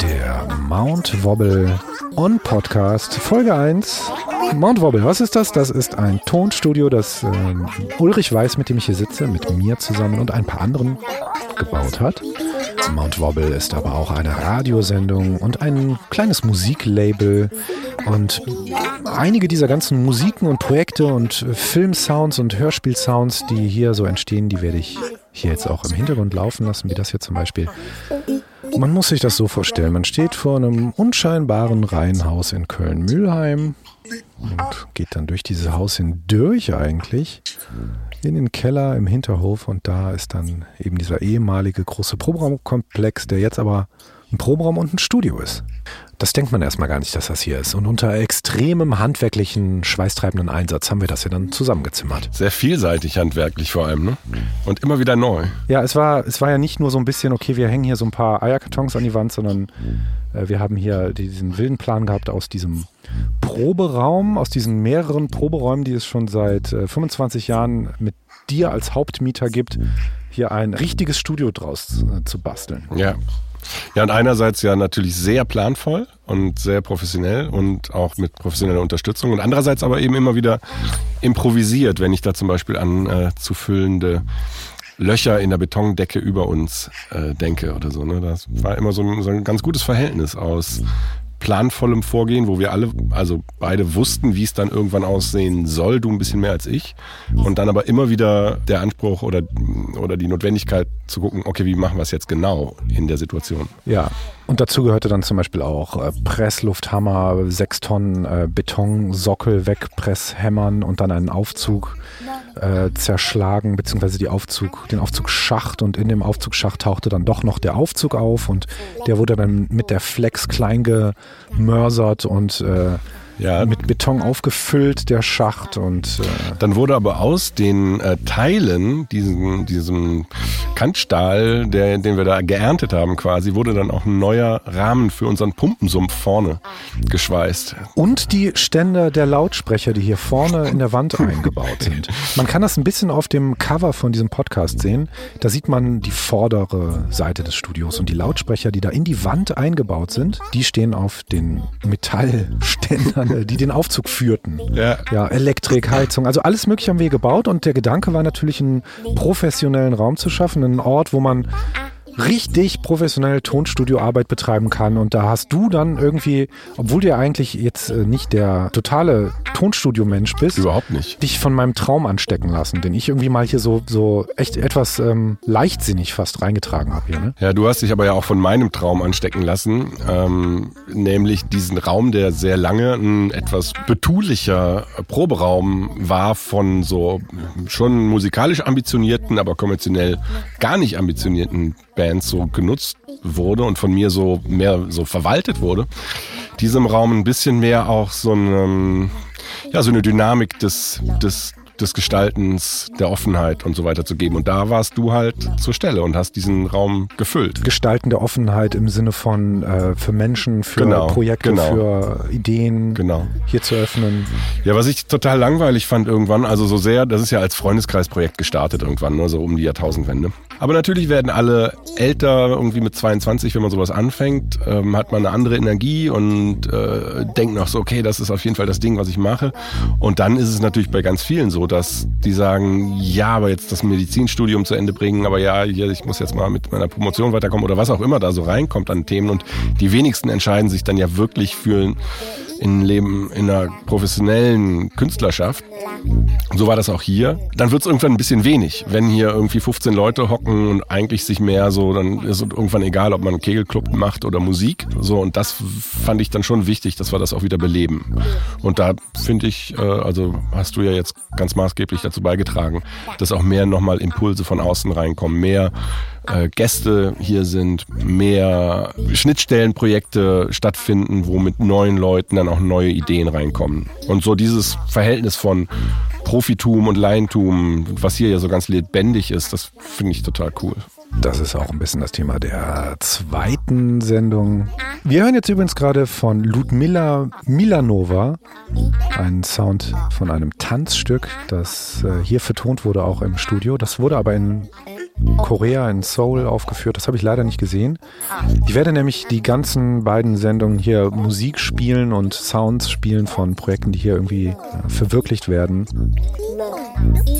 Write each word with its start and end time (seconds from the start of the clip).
Der 0.00 0.46
Mount 0.68 1.24
Wobble 1.24 1.80
On 2.14 2.38
Podcast, 2.38 3.14
Folge 3.14 3.54
1. 3.54 4.12
Mount 4.54 4.80
Wobble, 4.80 5.02
was 5.04 5.20
ist 5.20 5.34
das? 5.34 5.50
Das 5.50 5.70
ist 5.70 5.98
ein 5.98 6.20
Tonstudio, 6.26 6.88
das 6.90 7.24
äh, 7.24 7.28
Ulrich 7.98 8.32
Weiß, 8.32 8.56
mit 8.56 8.68
dem 8.68 8.78
ich 8.78 8.86
hier 8.86 8.94
sitze, 8.94 9.26
mit 9.26 9.50
mir 9.50 9.78
zusammen 9.78 10.20
und 10.20 10.30
ein 10.30 10.44
paar 10.44 10.60
anderen 10.60 10.98
gebaut 11.56 12.00
hat. 12.00 12.22
Mount 12.94 13.20
Wobble 13.20 13.54
ist 13.54 13.74
aber 13.74 13.94
auch 13.94 14.10
eine 14.10 14.36
Radiosendung 14.36 15.36
und 15.36 15.62
ein 15.62 15.98
kleines 16.10 16.44
Musiklabel. 16.44 17.50
Und 18.06 18.42
einige 19.04 19.48
dieser 19.48 19.68
ganzen 19.68 20.04
Musiken 20.04 20.46
und 20.46 20.58
Projekte 20.58 21.06
und 21.06 21.46
Filmsounds 21.52 22.38
und 22.38 22.58
Hörspielsounds, 22.58 23.46
die 23.46 23.68
hier 23.68 23.94
so 23.94 24.04
entstehen, 24.04 24.48
die 24.48 24.60
werde 24.60 24.78
ich 24.78 24.98
hier 25.30 25.50
jetzt 25.50 25.68
auch 25.68 25.84
im 25.84 25.92
Hintergrund 25.92 26.34
laufen 26.34 26.66
lassen, 26.66 26.90
wie 26.90 26.94
das 26.94 27.10
hier 27.10 27.20
zum 27.20 27.34
Beispiel. 27.34 27.68
Man 28.76 28.92
muss 28.92 29.08
sich 29.08 29.20
das 29.20 29.36
so 29.36 29.48
vorstellen, 29.48 29.92
man 29.92 30.04
steht 30.04 30.34
vor 30.34 30.56
einem 30.56 30.92
unscheinbaren 30.92 31.84
Reihenhaus 31.84 32.52
in 32.52 32.68
Köln-Mühlheim 32.68 33.74
und 34.40 34.86
geht 34.94 35.08
dann 35.12 35.26
durch 35.26 35.42
dieses 35.42 35.72
Haus 35.72 35.96
hindurch 35.96 36.74
eigentlich 36.74 37.42
in 38.24 38.34
den 38.34 38.52
Keller 38.52 38.96
im 38.96 39.06
Hinterhof 39.06 39.68
und 39.68 39.86
da 39.88 40.12
ist 40.12 40.34
dann 40.34 40.64
eben 40.78 40.98
dieser 40.98 41.22
ehemalige 41.22 41.84
große 41.84 42.16
Proberaumkomplex, 42.16 43.26
der 43.26 43.40
jetzt 43.40 43.58
aber 43.58 43.88
ein 44.32 44.38
Proberaum 44.38 44.78
und 44.78 44.94
ein 44.94 44.98
Studio 44.98 45.38
ist. 45.38 45.62
Das 46.18 46.32
denkt 46.32 46.52
man 46.52 46.62
erstmal 46.62 46.88
gar 46.88 47.00
nicht, 47.00 47.16
dass 47.16 47.26
das 47.26 47.40
hier 47.40 47.58
ist. 47.58 47.74
Und 47.74 47.84
unter 47.86 48.14
extremem 48.14 49.00
handwerklichen, 49.00 49.82
schweißtreibenden 49.82 50.48
Einsatz 50.48 50.88
haben 50.88 51.00
wir 51.00 51.08
das 51.08 51.24
ja 51.24 51.30
dann 51.30 51.50
zusammengezimmert. 51.50 52.28
Sehr 52.30 52.52
vielseitig 52.52 53.18
handwerklich 53.18 53.72
vor 53.72 53.86
allem, 53.86 54.04
ne? 54.04 54.16
Und 54.64 54.80
immer 54.84 55.00
wieder 55.00 55.16
neu. 55.16 55.46
Ja, 55.66 55.82
es 55.82 55.96
war, 55.96 56.24
es 56.24 56.40
war 56.40 56.50
ja 56.50 56.58
nicht 56.58 56.78
nur 56.78 56.92
so 56.92 56.98
ein 56.98 57.04
bisschen, 57.04 57.32
okay, 57.32 57.56
wir 57.56 57.68
hängen 57.68 57.82
hier 57.82 57.96
so 57.96 58.04
ein 58.04 58.12
paar 58.12 58.40
Eierkartons 58.40 58.94
an 58.94 59.02
die 59.02 59.14
Wand, 59.14 59.32
sondern 59.32 59.66
äh, 60.32 60.48
wir 60.48 60.60
haben 60.60 60.76
hier 60.76 61.12
diesen 61.12 61.58
wilden 61.58 61.76
Plan 61.76 62.06
gehabt 62.06 62.30
aus 62.30 62.48
diesem 62.48 62.84
Proberaum, 63.40 64.38
aus 64.38 64.48
diesen 64.48 64.80
mehreren 64.80 65.26
Proberäumen, 65.28 65.84
die 65.84 65.94
es 65.94 66.06
schon 66.06 66.28
seit 66.28 66.72
äh, 66.72 66.86
25 66.86 67.48
Jahren 67.48 67.94
mit 67.98 68.14
dir 68.48 68.70
als 68.70 68.94
Hauptmieter 68.94 69.48
gibt, 69.48 69.78
hier 70.30 70.52
ein 70.52 70.74
richtiges 70.74 71.18
Studio 71.18 71.50
draus 71.50 72.02
äh, 72.02 72.24
zu 72.24 72.38
basteln. 72.38 72.88
Ja. 72.94 73.16
Ja, 73.94 74.02
und 74.02 74.10
einerseits 74.10 74.62
ja 74.62 74.76
natürlich 74.76 75.14
sehr 75.14 75.44
planvoll 75.44 76.06
und 76.26 76.58
sehr 76.58 76.80
professionell 76.80 77.48
und 77.48 77.94
auch 77.94 78.16
mit 78.16 78.34
professioneller 78.34 78.80
Unterstützung 78.80 79.32
und 79.32 79.40
andererseits 79.40 79.82
aber 79.82 80.00
eben 80.00 80.14
immer 80.14 80.34
wieder 80.34 80.60
improvisiert, 81.20 82.00
wenn 82.00 82.12
ich 82.12 82.20
da 82.20 82.34
zum 82.34 82.48
Beispiel 82.48 82.76
an 82.76 83.06
äh, 83.06 83.30
zu 83.38 83.54
füllende 83.54 84.22
Löcher 84.98 85.40
in 85.40 85.50
der 85.50 85.58
Betondecke 85.58 86.18
über 86.18 86.48
uns 86.48 86.90
äh, 87.10 87.34
denke 87.34 87.74
oder 87.74 87.90
so. 87.90 88.04
Ne? 88.04 88.20
Das 88.20 88.46
war 88.48 88.78
immer 88.78 88.92
so 88.92 89.02
ein, 89.02 89.22
so 89.22 89.30
ein 89.30 89.44
ganz 89.44 89.62
gutes 89.62 89.82
Verhältnis 89.82 90.36
aus 90.36 90.82
planvollem 91.42 92.04
Vorgehen, 92.04 92.46
wo 92.46 92.60
wir 92.60 92.70
alle, 92.70 92.88
also 93.10 93.42
beide 93.58 93.96
wussten, 93.96 94.36
wie 94.36 94.44
es 94.44 94.54
dann 94.54 94.68
irgendwann 94.68 95.02
aussehen 95.02 95.66
soll, 95.66 96.00
du 96.00 96.08
ein 96.08 96.18
bisschen 96.18 96.38
mehr 96.38 96.52
als 96.52 96.66
ich. 96.66 96.94
Und 97.34 97.58
dann 97.58 97.68
aber 97.68 97.88
immer 97.88 98.08
wieder 98.08 98.58
der 98.68 98.80
Anspruch 98.80 99.22
oder, 99.22 99.42
oder 100.00 100.16
die 100.16 100.28
Notwendigkeit 100.28 100.86
zu 101.08 101.20
gucken, 101.20 101.42
okay, 101.44 101.64
wie 101.64 101.74
machen 101.74 101.98
wir 101.98 102.02
es 102.02 102.12
jetzt 102.12 102.28
genau 102.28 102.76
in 102.88 103.08
der 103.08 103.18
Situation? 103.18 103.68
Ja, 103.86 104.08
und 104.46 104.60
dazu 104.60 104.84
gehörte 104.84 105.08
dann 105.08 105.22
zum 105.22 105.36
Beispiel 105.36 105.62
auch 105.62 105.96
äh, 106.00 106.12
Presslufthammer, 106.24 107.50
sechs 107.50 107.80
Tonnen 107.80 108.24
äh, 108.24 108.48
Betonsockel 108.48 109.66
wegpresshämmern 109.66 110.84
und 110.84 111.00
dann 111.00 111.10
einen 111.10 111.28
Aufzug 111.28 111.96
äh, 112.60 112.90
zerschlagen, 112.94 113.76
beziehungsweise 113.76 114.18
die 114.18 114.28
Aufzug, 114.28 114.88
den 114.88 114.98
Aufzugsschacht 114.98 115.82
und 115.82 115.96
in 115.96 116.08
dem 116.08 116.22
Aufzugsschacht 116.22 116.82
tauchte 116.82 117.08
dann 117.08 117.24
doch 117.24 117.42
noch 117.42 117.58
der 117.58 117.76
Aufzug 117.76 118.14
auf 118.14 118.48
und 118.48 118.66
der 119.06 119.18
wurde 119.18 119.36
dann 119.36 119.66
mit 119.70 119.90
der 119.90 120.00
Flex 120.00 120.48
klein 120.48 120.84
gemörsert 121.56 122.24
und 122.24 122.60
äh, 122.60 122.98
ja. 123.38 123.64
mit 123.64 123.86
Beton 123.86 124.22
aufgefüllt, 124.22 125.10
der 125.10 125.22
Schacht. 125.22 125.76
Und, 125.76 126.20
äh 126.20 126.54
Dann 126.58 126.74
wurde 126.76 126.94
aber 126.94 127.20
aus 127.20 127.54
den 127.54 128.00
äh, 128.00 128.16
Teilen, 128.24 129.08
diesen, 129.08 129.66
diesem 129.66 130.26
Kantstahl, 130.74 131.66
der, 131.66 131.98
den 131.98 132.16
wir 132.16 132.24
da 132.24 132.40
geerntet 132.40 132.92
haben 132.92 133.16
quasi, 133.16 133.54
wurde 133.54 133.74
dann 133.74 133.90
auch 133.90 134.04
ein 134.04 134.18
neuer 134.18 134.62
Rahmen 134.66 135.10
für 135.10 135.26
unseren 135.26 135.52
Pumpensumpf 135.52 136.12
vorne 136.12 136.60
geschweißt. 137.08 137.76
Und 137.94 138.32
die 138.32 138.52
Ständer 138.54 139.10
der 139.10 139.26
Lautsprecher, 139.26 139.92
die 139.92 140.00
hier 140.00 140.16
vorne 140.16 140.68
in 140.68 140.78
der 140.78 140.92
Wand 140.92 141.18
eingebaut 141.20 141.82
sind. 141.82 142.08
Man 142.36 142.46
kann 142.46 142.62
das 142.62 142.76
ein 142.76 142.84
bisschen 142.84 143.10
auf 143.10 143.28
dem 143.28 143.58
Cover 143.58 143.92
von 143.92 144.12
diesem 144.12 144.28
Podcast 144.28 144.80
sehen. 144.80 145.08
Da 145.40 145.48
sieht 145.48 145.68
man 145.68 146.00
die 146.00 146.10
vordere 146.10 147.06
Seite 147.10 147.42
des 147.42 147.54
Studios 147.54 147.98
und 147.98 148.08
die 148.08 148.14
Lautsprecher, 148.14 148.72
die 148.72 148.80
da 148.80 148.88
in 148.88 149.04
die 149.04 149.24
Wand 149.24 149.56
eingebaut 149.56 150.10
sind, 150.10 150.40
die 150.54 150.64
stehen 150.64 150.94
auf 150.94 151.22
den 151.24 151.62
Metallständern 151.84 153.21
äh, 153.21 153.21
die 153.24 153.56
den 153.56 153.70
Aufzug 153.70 154.08
führten. 154.08 154.60
Ja. 154.74 154.98
ja, 155.10 155.26
Elektrik, 155.28 155.90
Heizung, 155.90 156.26
also 156.26 156.42
alles 156.42 156.66
Mögliche 156.66 156.90
haben 156.90 156.98
wir 156.98 157.10
gebaut 157.10 157.48
und 157.48 157.64
der 157.64 157.74
Gedanke 157.74 158.12
war 158.12 158.22
natürlich, 158.22 158.60
einen 158.60 158.82
professionellen 159.14 159.94
Raum 159.94 160.16
zu 160.16 160.30
schaffen, 160.30 160.64
einen 160.64 160.80
Ort, 160.80 161.12
wo 161.12 161.20
man 161.20 161.48
richtig 162.18 162.82
professionell 162.82 163.40
Tonstudioarbeit 163.40 164.28
betreiben 164.28 164.70
kann. 164.70 164.96
Und 164.96 165.14
da 165.14 165.24
hast 165.24 165.52
du 165.52 165.68
dann 165.68 165.98
irgendwie, 165.98 166.48
obwohl 166.76 167.00
du 167.00 167.08
ja 167.08 167.18
eigentlich 167.18 167.54
jetzt 167.54 167.90
äh, 167.90 168.04
nicht 168.04 168.32
der 168.32 168.70
totale 168.72 169.32
Tonstudio-Mensch 169.54 170.34
bist, 170.36 170.58
überhaupt 170.58 170.90
nicht, 170.90 171.22
dich 171.22 171.38
von 171.38 171.52
meinem 171.52 171.74
Traum 171.74 172.06
anstecken 172.06 172.48
lassen, 172.48 172.80
den 172.80 172.94
ich 172.94 173.08
irgendwie 173.08 173.28
mal 173.28 173.46
hier 173.46 173.58
so, 173.58 173.82
so 173.86 174.26
echt 174.36 174.56
etwas 174.56 174.98
ähm, 174.98 175.38
leichtsinnig 175.44 176.14
fast 176.14 176.42
reingetragen 176.42 176.94
habe. 176.94 177.12
Ne? 177.12 177.34
Ja, 177.40 177.52
du 177.52 177.68
hast 177.68 177.82
dich 177.82 177.92
aber 177.92 178.04
ja 178.04 178.12
auch 178.12 178.24
von 178.24 178.38
meinem 178.38 178.72
Traum 178.72 179.02
anstecken 179.02 179.42
lassen, 179.42 179.92
ähm, 180.08 180.72
nämlich 180.92 181.44
diesen 181.44 181.78
Raum, 181.78 182.12
der 182.12 182.32
sehr 182.32 182.56
lange 182.56 182.94
ein 182.94 183.30
etwas 183.30 183.72
betulicher 183.86 184.86
Proberaum 185.08 185.90
war 185.98 186.34
von 186.34 186.82
so 186.82 187.20
schon 187.68 188.06
musikalisch 188.06 188.60
ambitionierten, 188.60 189.38
aber 189.38 189.54
konventionell 189.54 190.18
gar 190.60 190.76
nicht 190.76 190.98
ambitionierten 190.98 191.74
Bands 191.94 192.01
so 192.28 192.46
genutzt 192.46 192.96
wurde 193.22 193.64
und 193.64 193.78
von 193.78 193.92
mir 193.92 194.10
so 194.10 194.40
mehr 194.46 194.86
so 194.88 195.04
verwaltet 195.04 195.60
wurde, 195.60 195.86
diesem 196.60 196.86
Raum 196.86 197.18
ein 197.18 197.24
bisschen 197.24 197.58
mehr 197.58 197.88
auch 197.88 198.10
so 198.10 198.32
eine, 198.32 199.10
ja, 199.72 199.82
so 199.82 199.90
eine 199.90 200.02
Dynamik 200.02 200.58
des, 200.58 201.00
des, 201.22 201.54
des 201.80 201.94
Gestaltens, 201.94 202.90
der 202.98 203.10
Offenheit 203.10 203.64
und 203.64 203.74
so 203.74 203.84
weiter 203.84 204.04
zu 204.04 204.16
geben. 204.16 204.36
Und 204.36 204.48
da 204.48 204.70
warst 204.70 204.98
du 204.98 205.12
halt 205.12 205.36
zur 205.60 205.74
Stelle 205.74 206.02
und 206.02 206.16
hast 206.16 206.36
diesen 206.36 206.66
Raum 206.66 207.08
gefüllt. 207.16 207.64
Gestalten 207.64 208.10
der 208.10 208.22
Offenheit 208.22 208.74
im 208.74 208.88
Sinne 208.88 209.12
von 209.12 209.62
äh, 209.62 209.94
für 209.96 210.12
Menschen, 210.12 210.64
für 210.64 210.80
genau, 210.80 211.06
Projekte, 211.08 211.50
genau. 211.50 211.74
für 211.74 212.24
Ideen 212.30 212.94
genau. 212.94 213.26
hier 213.46 213.62
zu 213.62 213.74
öffnen. 213.74 214.26
Ja, 214.64 214.74
was 214.74 214.86
ich 214.86 215.06
total 215.06 215.38
langweilig 215.38 215.86
fand 215.86 216.08
irgendwann, 216.08 216.44
also 216.44 216.66
so 216.66 216.76
sehr, 216.76 217.06
das 217.06 217.22
ist 217.22 217.30
ja 217.30 217.40
als 217.40 217.54
Freundeskreisprojekt 217.54 218.38
gestartet 218.38 218.82
irgendwann, 218.82 219.16
ne, 219.16 219.28
so 219.28 219.42
um 219.42 219.56
die 219.56 219.62
Jahrtausendwende. 219.62 220.32
Aber 220.58 220.74
natürlich 220.74 221.08
werden 221.08 221.30
alle 221.30 221.76
älter, 221.96 222.48
irgendwie 222.48 222.80
mit 222.80 222.94
22, 222.94 223.54
wenn 223.54 223.62
man 223.62 223.70
sowas 223.70 223.90
anfängt, 223.90 224.60
ähm, 224.66 224.96
hat 224.96 225.10
man 225.10 225.26
eine 225.26 225.34
andere 225.34 225.56
Energie 225.56 226.08
und 226.08 226.72
äh, 226.72 227.24
denkt 227.36 227.54
noch 227.54 227.66
so, 227.66 227.80
okay, 227.80 228.02
das 228.02 228.20
ist 228.20 228.30
auf 228.30 228.44
jeden 228.44 228.54
Fall 228.54 228.66
das 228.66 228.78
Ding, 228.78 228.96
was 228.96 229.08
ich 229.08 229.18
mache. 229.18 229.52
Und 229.98 230.20
dann 230.20 230.36
ist 230.36 230.48
es 230.48 230.60
natürlich 230.60 230.90
bei 230.90 231.02
ganz 231.02 231.22
vielen 231.22 231.50
so, 231.50 231.61
dass 231.66 232.06
die 232.08 232.32
sagen, 232.32 232.96
ja, 233.00 233.36
aber 233.36 233.50
jetzt 233.50 233.72
das 233.72 233.82
Medizinstudium 233.82 234.64
zu 234.64 234.74
Ende 234.74 234.92
bringen, 234.92 235.26
aber 235.26 235.38
ja, 235.38 235.64
ich 235.64 236.04
muss 236.04 236.18
jetzt 236.18 236.34
mal 236.34 236.50
mit 236.50 236.70
meiner 236.72 236.88
Promotion 236.88 237.32
weiterkommen 237.32 237.64
oder 237.64 237.76
was 237.76 237.90
auch 237.90 238.00
immer 238.00 238.20
da 238.20 238.32
so 238.32 238.42
reinkommt 238.42 238.90
an 238.90 239.06
Themen. 239.06 239.30
Und 239.30 239.44
die 239.80 239.92
wenigsten 239.92 240.28
entscheiden 240.28 240.70
sich 240.70 240.84
dann 240.84 240.96
ja 240.96 241.16
wirklich 241.16 241.54
für 241.56 241.94
in 242.62 242.82
Leben 242.82 243.30
in 243.32 243.50
einer 243.50 243.68
professionellen 243.86 244.90
Künstlerschaft. 244.90 245.64
So 246.54 246.68
war 246.68 246.76
das 246.76 246.88
auch 246.88 247.02
hier. 247.02 247.40
Dann 247.56 247.72
wird 247.72 247.82
es 247.82 247.86
irgendwann 247.86 248.12
ein 248.12 248.16
bisschen 248.16 248.44
wenig, 248.44 248.84
wenn 248.88 249.08
hier 249.08 249.30
irgendwie 249.30 249.58
15 249.58 249.92
Leute 249.92 250.30
hocken 250.30 250.68
und 250.68 250.90
eigentlich 250.90 251.24
sich 251.24 251.40
mehr 251.40 251.72
so, 251.72 251.92
dann 251.92 252.20
ist 252.20 252.36
es 252.36 252.42
irgendwann 252.42 252.82
egal, 252.82 253.12
ob 253.12 253.22
man 253.22 253.34
einen 253.34 253.40
Kegelclub 253.40 253.92
macht 253.92 254.24
oder 254.24 254.38
Musik. 254.38 254.86
So 255.00 255.18
und 255.18 255.36
das 255.36 255.56
fand 256.04 256.20
ich 256.20 256.30
dann 256.30 256.44
schon 256.44 256.68
wichtig, 256.68 256.94
dass 256.94 257.12
wir 257.12 257.18
das 257.18 257.32
auch 257.32 257.42
wieder 257.42 257.58
beleben. 257.58 258.22
Und 258.62 258.78
da 258.78 258.94
finde 259.20 259.48
ich, 259.48 259.76
äh, 259.76 259.82
also 259.82 260.34
hast 260.52 260.76
du 260.76 260.82
ja 260.82 260.92
jetzt 260.92 261.14
ganz 261.36 261.51
maßgeblich 261.56 262.00
dazu 262.00 262.20
beigetragen, 262.20 262.82
dass 263.18 263.32
auch 263.32 263.42
mehr 263.42 263.66
nochmal 263.66 263.98
Impulse 263.98 264.44
von 264.44 264.60
außen 264.60 264.92
reinkommen, 264.92 265.40
mehr 265.40 265.72
äh, 266.26 266.48
Gäste 266.48 267.14
hier 267.18 267.44
sind, 267.44 267.86
mehr 268.04 268.94
Schnittstellenprojekte 269.12 270.48
stattfinden, 270.50 271.26
wo 271.26 271.38
mit 271.38 271.58
neuen 271.60 271.96
Leuten 271.96 272.36
dann 272.36 272.48
auch 272.48 272.60
neue 272.60 272.90
Ideen 272.90 273.28
reinkommen. 273.28 273.90
Und 274.06 274.22
so 274.22 274.34
dieses 274.34 274.76
Verhältnis 274.88 275.36
von 275.36 275.68
Profitum 276.24 276.88
und 276.88 276.96
Laientum, 276.96 277.86
was 278.00 278.16
hier 278.16 278.28
ja 278.28 278.38
so 278.38 278.48
ganz 278.48 278.68
lebendig 278.68 279.30
ist, 279.30 279.52
das 279.52 279.72
finde 279.78 280.12
ich 280.12 280.22
total 280.22 280.52
cool. 280.62 280.76
Das 281.20 281.38
ist 281.38 281.54
auch 281.54 281.70
ein 281.70 281.78
bisschen 281.78 282.00
das 282.00 282.12
Thema 282.12 282.40
der 282.40 282.96
zweiten 283.00 284.00
Sendung. 284.00 284.68
Wir 285.04 285.22
hören 285.22 285.34
jetzt 285.34 285.48
übrigens 285.48 285.74
gerade 285.74 286.06
von 286.06 286.42
Ludmila 286.42 287.30
Milanova 287.44 288.36
einen 289.16 289.44
Sound 289.44 289.94
von 290.10 290.30
einem 290.30 290.50
Tanzstück, 290.58 291.28
das 291.48 292.02
äh, 292.04 292.24
hier 292.24 292.40
vertont 292.40 292.84
wurde, 292.84 293.04
auch 293.04 293.22
im 293.22 293.38
Studio. 293.38 293.78
Das 293.78 294.00
wurde 294.00 294.16
aber 294.16 294.34
in 294.34 294.68
Korea 295.38 295.88
in 295.90 296.02
Seoul 296.02 296.46
aufgeführt. 296.46 296.96
Das 296.96 297.06
habe 297.06 297.16
ich 297.16 297.22
leider 297.22 297.44
nicht 297.44 297.58
gesehen. 297.58 297.98
Ich 298.66 298.74
werde 298.74 298.92
nämlich 298.92 299.26
die 299.30 299.42
ganzen 299.42 300.04
beiden 300.04 300.36
Sendungen 300.36 300.78
hier 300.78 301.10
Musik 301.10 301.58
spielen 301.58 302.12
und 302.12 302.34
Sounds 302.34 302.90
spielen 302.90 303.26
von 303.26 303.54
Projekten, 303.54 303.92
die 303.92 303.98
hier 303.98 304.14
irgendwie 304.14 304.48
äh, 304.48 304.54
verwirklicht 304.88 305.48
werden. 305.48 305.86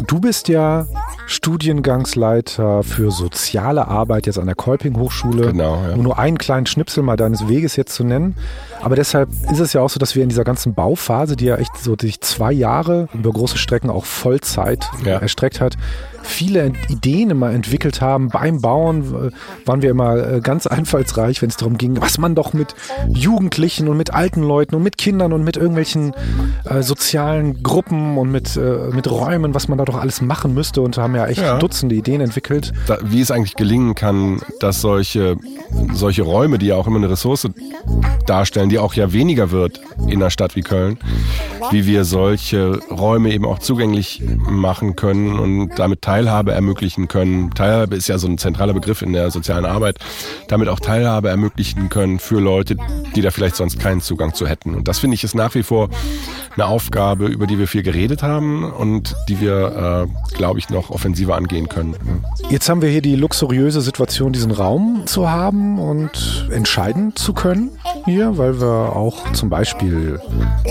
Du 0.07 0.21
bist 0.21 0.49
ja 0.49 0.87
Studiengangsleiter 1.27 2.83
für 2.83 3.11
soziale 3.11 3.89
Arbeit 3.89 4.27
jetzt 4.27 4.39
an 4.39 4.47
der 4.47 4.55
Kolping 4.55 4.97
Hochschule. 4.99 5.49
Genau, 5.53 5.83
ja. 5.87 5.95
Um 5.95 6.03
nur 6.03 6.19
einen 6.19 6.39
kleinen 6.39 6.67
Schnipsel 6.67 7.03
mal 7.03 7.17
deines 7.17 7.49
Weges 7.49 7.77
jetzt 7.77 7.95
zu 7.95 8.05
nennen. 8.05 8.37
Aber 8.83 8.97
deshalb 8.97 9.29
ist 9.51 9.61
es 9.61 9.73
ja 9.73 9.81
auch 9.81 9.91
so, 9.91 9.99
dass 10.01 10.15
wir 10.17 10.23
in 10.23 10.29
dieser 10.29 10.45
ganzen 10.45 10.75
Bauphase, 10.75 11.37
die 11.37 11.45
ja 11.47 11.57
echt 11.57 11.77
so 11.79 11.97
sich 12.01 12.21
zwei 12.21 12.53
Jahre 12.53 13.09
über 13.15 13.31
große 13.31 13.59
Strecken 13.59 13.91
auch 13.91 14.05
Vollzeit 14.05 14.85
Ja. 15.05 15.19
erstreckt 15.19 15.61
hat, 15.61 15.77
viele 16.23 16.73
Ideen 16.89 17.31
immer 17.31 17.51
entwickelt 17.53 18.01
haben. 18.01 18.29
Beim 18.29 18.61
Bauen 18.61 19.03
äh, 19.03 19.67
waren 19.67 19.83
wir 19.83 19.91
immer 19.91 20.17
äh, 20.17 20.41
ganz 20.41 20.67
einfallsreich, 20.67 21.43
wenn 21.43 21.49
es 21.49 21.57
darum 21.57 21.79
ging, 21.79 22.01
was 22.01 22.19
man 22.19 22.35
doch 22.35 22.53
mit 22.53 22.75
Jugendlichen 23.09 23.89
und 23.89 23.97
mit 23.97 24.13
alten 24.15 24.43
Leuten 24.43 24.75
und 24.75 24.83
mit 24.83 24.99
Kindern 24.99 25.33
und 25.33 25.45
mit 25.45 25.57
irgendwelchen 25.57 26.15
äh, 26.65 26.83
sozialen 26.83 27.63
Gruppen 27.63 28.19
und 28.19 28.31
mit, 28.31 28.57
äh, 28.57 28.91
mit 28.93 29.11
Räumen, 29.11 29.55
was 29.55 29.69
man 29.69 29.79
da 29.79 29.85
doch 29.85 29.99
alles 30.01 30.21
machen 30.21 30.55
müsste 30.55 30.81
und 30.81 30.99
haben 30.99 31.15
ja 31.15 31.27
echt 31.27 31.41
Ja. 31.41 31.59
Dutzende 31.59 31.95
Ideen 31.95 32.21
entwickelt. 32.21 32.73
da, 32.87 32.99
wie 33.03 33.21
es 33.21 33.31
eigentlich 33.31 33.57
gelingen 33.57 33.95
kann, 33.95 34.41
dass 34.61 34.81
solche, 34.81 35.37
solche 35.93 36.23
Räume, 36.23 36.59
die 36.59 36.67
ja 36.67 36.77
auch 36.77 36.87
immer 36.87 36.97
eine 36.99 37.11
Ressource 37.11 37.49
darstellen, 38.27 38.69
die 38.69 38.79
auch 38.79 38.95
ja 38.95 39.13
weniger 39.13 39.51
wird 39.51 39.81
in 40.07 40.15
einer 40.23 40.31
Stadt 40.31 40.57
wie 40.57 40.63
Köln, 40.63 40.99
wie 41.71 41.87
wir 41.87 42.05
solche 42.05 42.79
Räume 42.91 43.33
eben 43.33 43.45
auch 43.45 43.59
zugänglich 43.59 44.23
machen 44.49 44.97
können 44.97 45.39
und 45.39 45.71
damit 45.77 46.03
Teilhabe 46.13 46.53
ermöglichen 46.53 47.09
können. 47.09 47.53
Teilhabe 47.53 47.97
ist 47.97 48.07
ja 48.07 48.19
so 48.19 48.29
ein 48.29 48.37
zentraler 48.37 48.75
Begriff 48.75 49.01
in 49.01 49.15
der 49.15 49.31
sozialen 49.31 49.65
Arbeit. 49.65 49.97
Damit 50.47 50.69
auch 50.69 50.79
Teilhabe 50.79 51.31
ermöglichen 51.31 51.89
können 51.89 52.19
für 52.19 52.39
Leute, 52.39 52.77
die 53.17 53.23
da 53.23 53.31
vielleicht 53.31 53.57
sonst 53.57 53.81
keinen 53.81 54.03
Zugang 54.03 54.35
zu 54.35 54.47
hätten. 54.47 54.75
Und 54.75 54.89
das 54.89 54.99
finde 54.99 55.15
ich 55.15 55.25
ist 55.25 55.35
nach 55.35 55.55
wie 55.55 55.63
vor 55.63 55.89
eine 56.55 56.67
Aufgabe, 56.67 57.29
über 57.29 57.47
die 57.47 57.59
wir 57.59 57.67
viel 57.67 57.83
geredet 57.83 58.23
haben 58.23 58.71
und 58.71 59.17
die 59.31 59.41
wir, 59.41 60.07
äh, 60.07 60.35
glaube 60.37 60.59
ich, 60.59 60.69
noch 60.69 60.91
offensiver 60.91 61.35
angehen 61.35 61.71
können. 61.71 61.97
Jetzt 62.51 62.69
haben 62.69 62.83
wir 62.83 62.91
hier 62.91 63.01
die 63.01 63.17
luxuriöse 63.17 63.81
Situation, 63.81 64.35
diesen 64.35 64.51
Raum 64.51 65.05
zu 65.07 65.31
haben 65.31 65.79
und 65.79 66.47
entscheiden 66.51 67.17
zu 67.17 67.33
können 67.33 67.71
hier, 68.05 68.37
weil 68.37 68.61
wir 68.61 68.95
auch 68.95 69.33
zum 69.33 69.49
Beispiel 69.49 70.21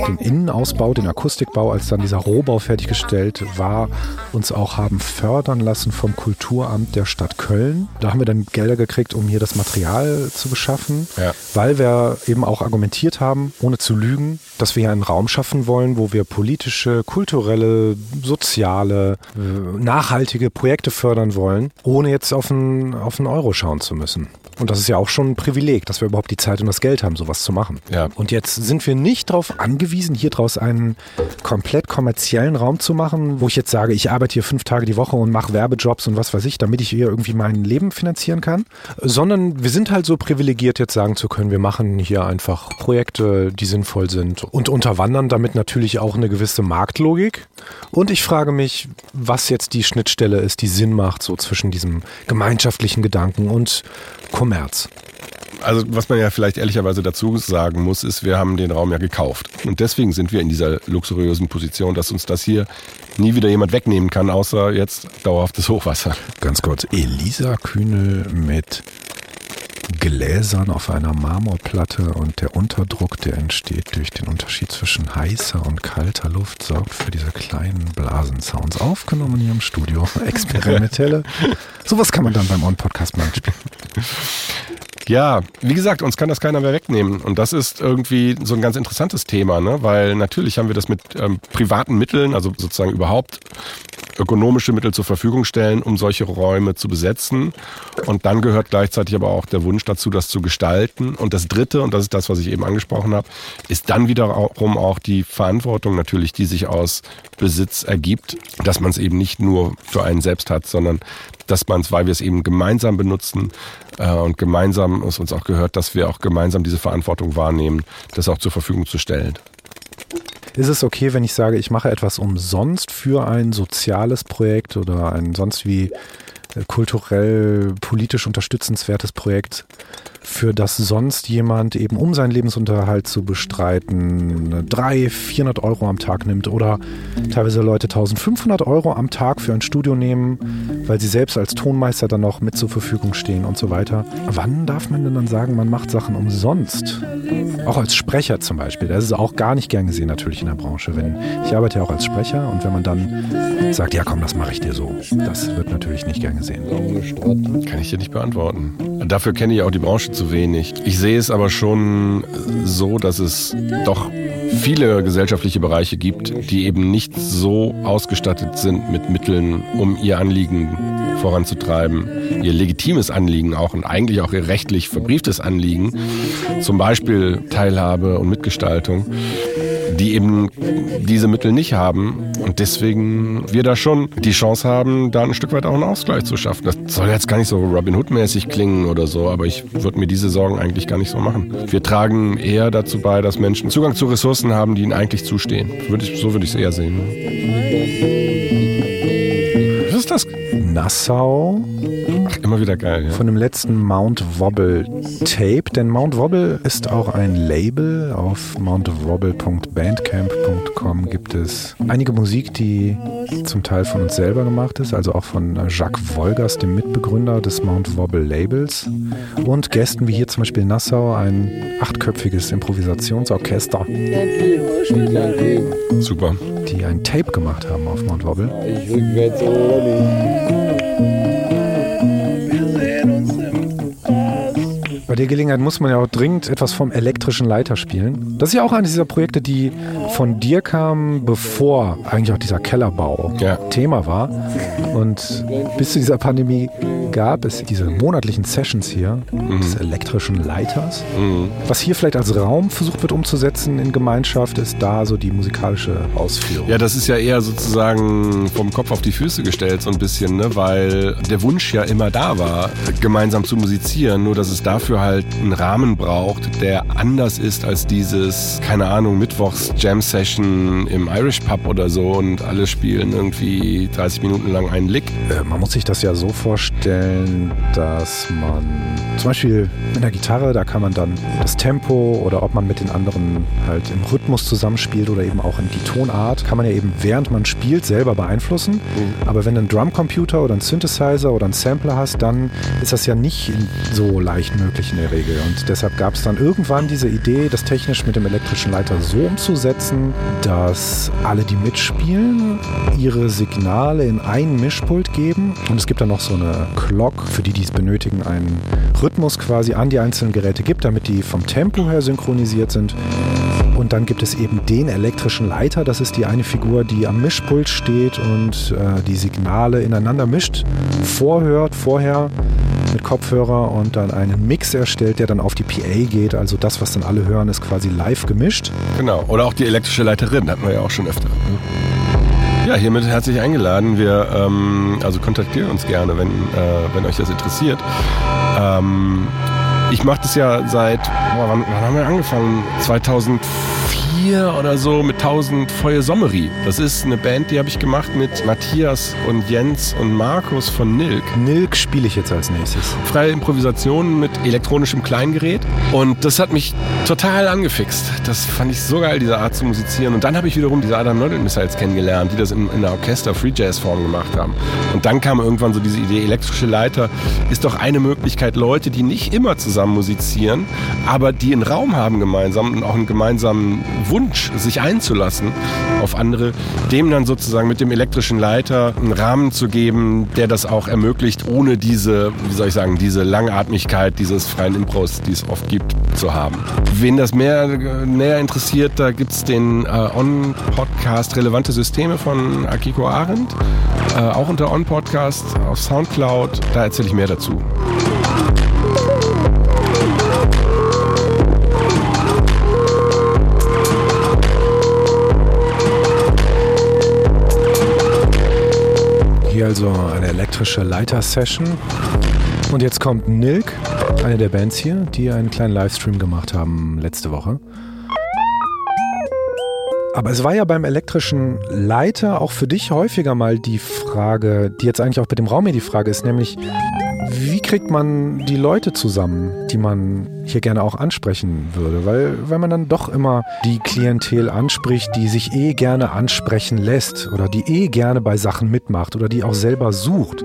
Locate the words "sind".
28.55-28.85, 39.69-39.91, 44.09-44.43, 60.13-60.31, 168.57-168.91, 312.71-312.95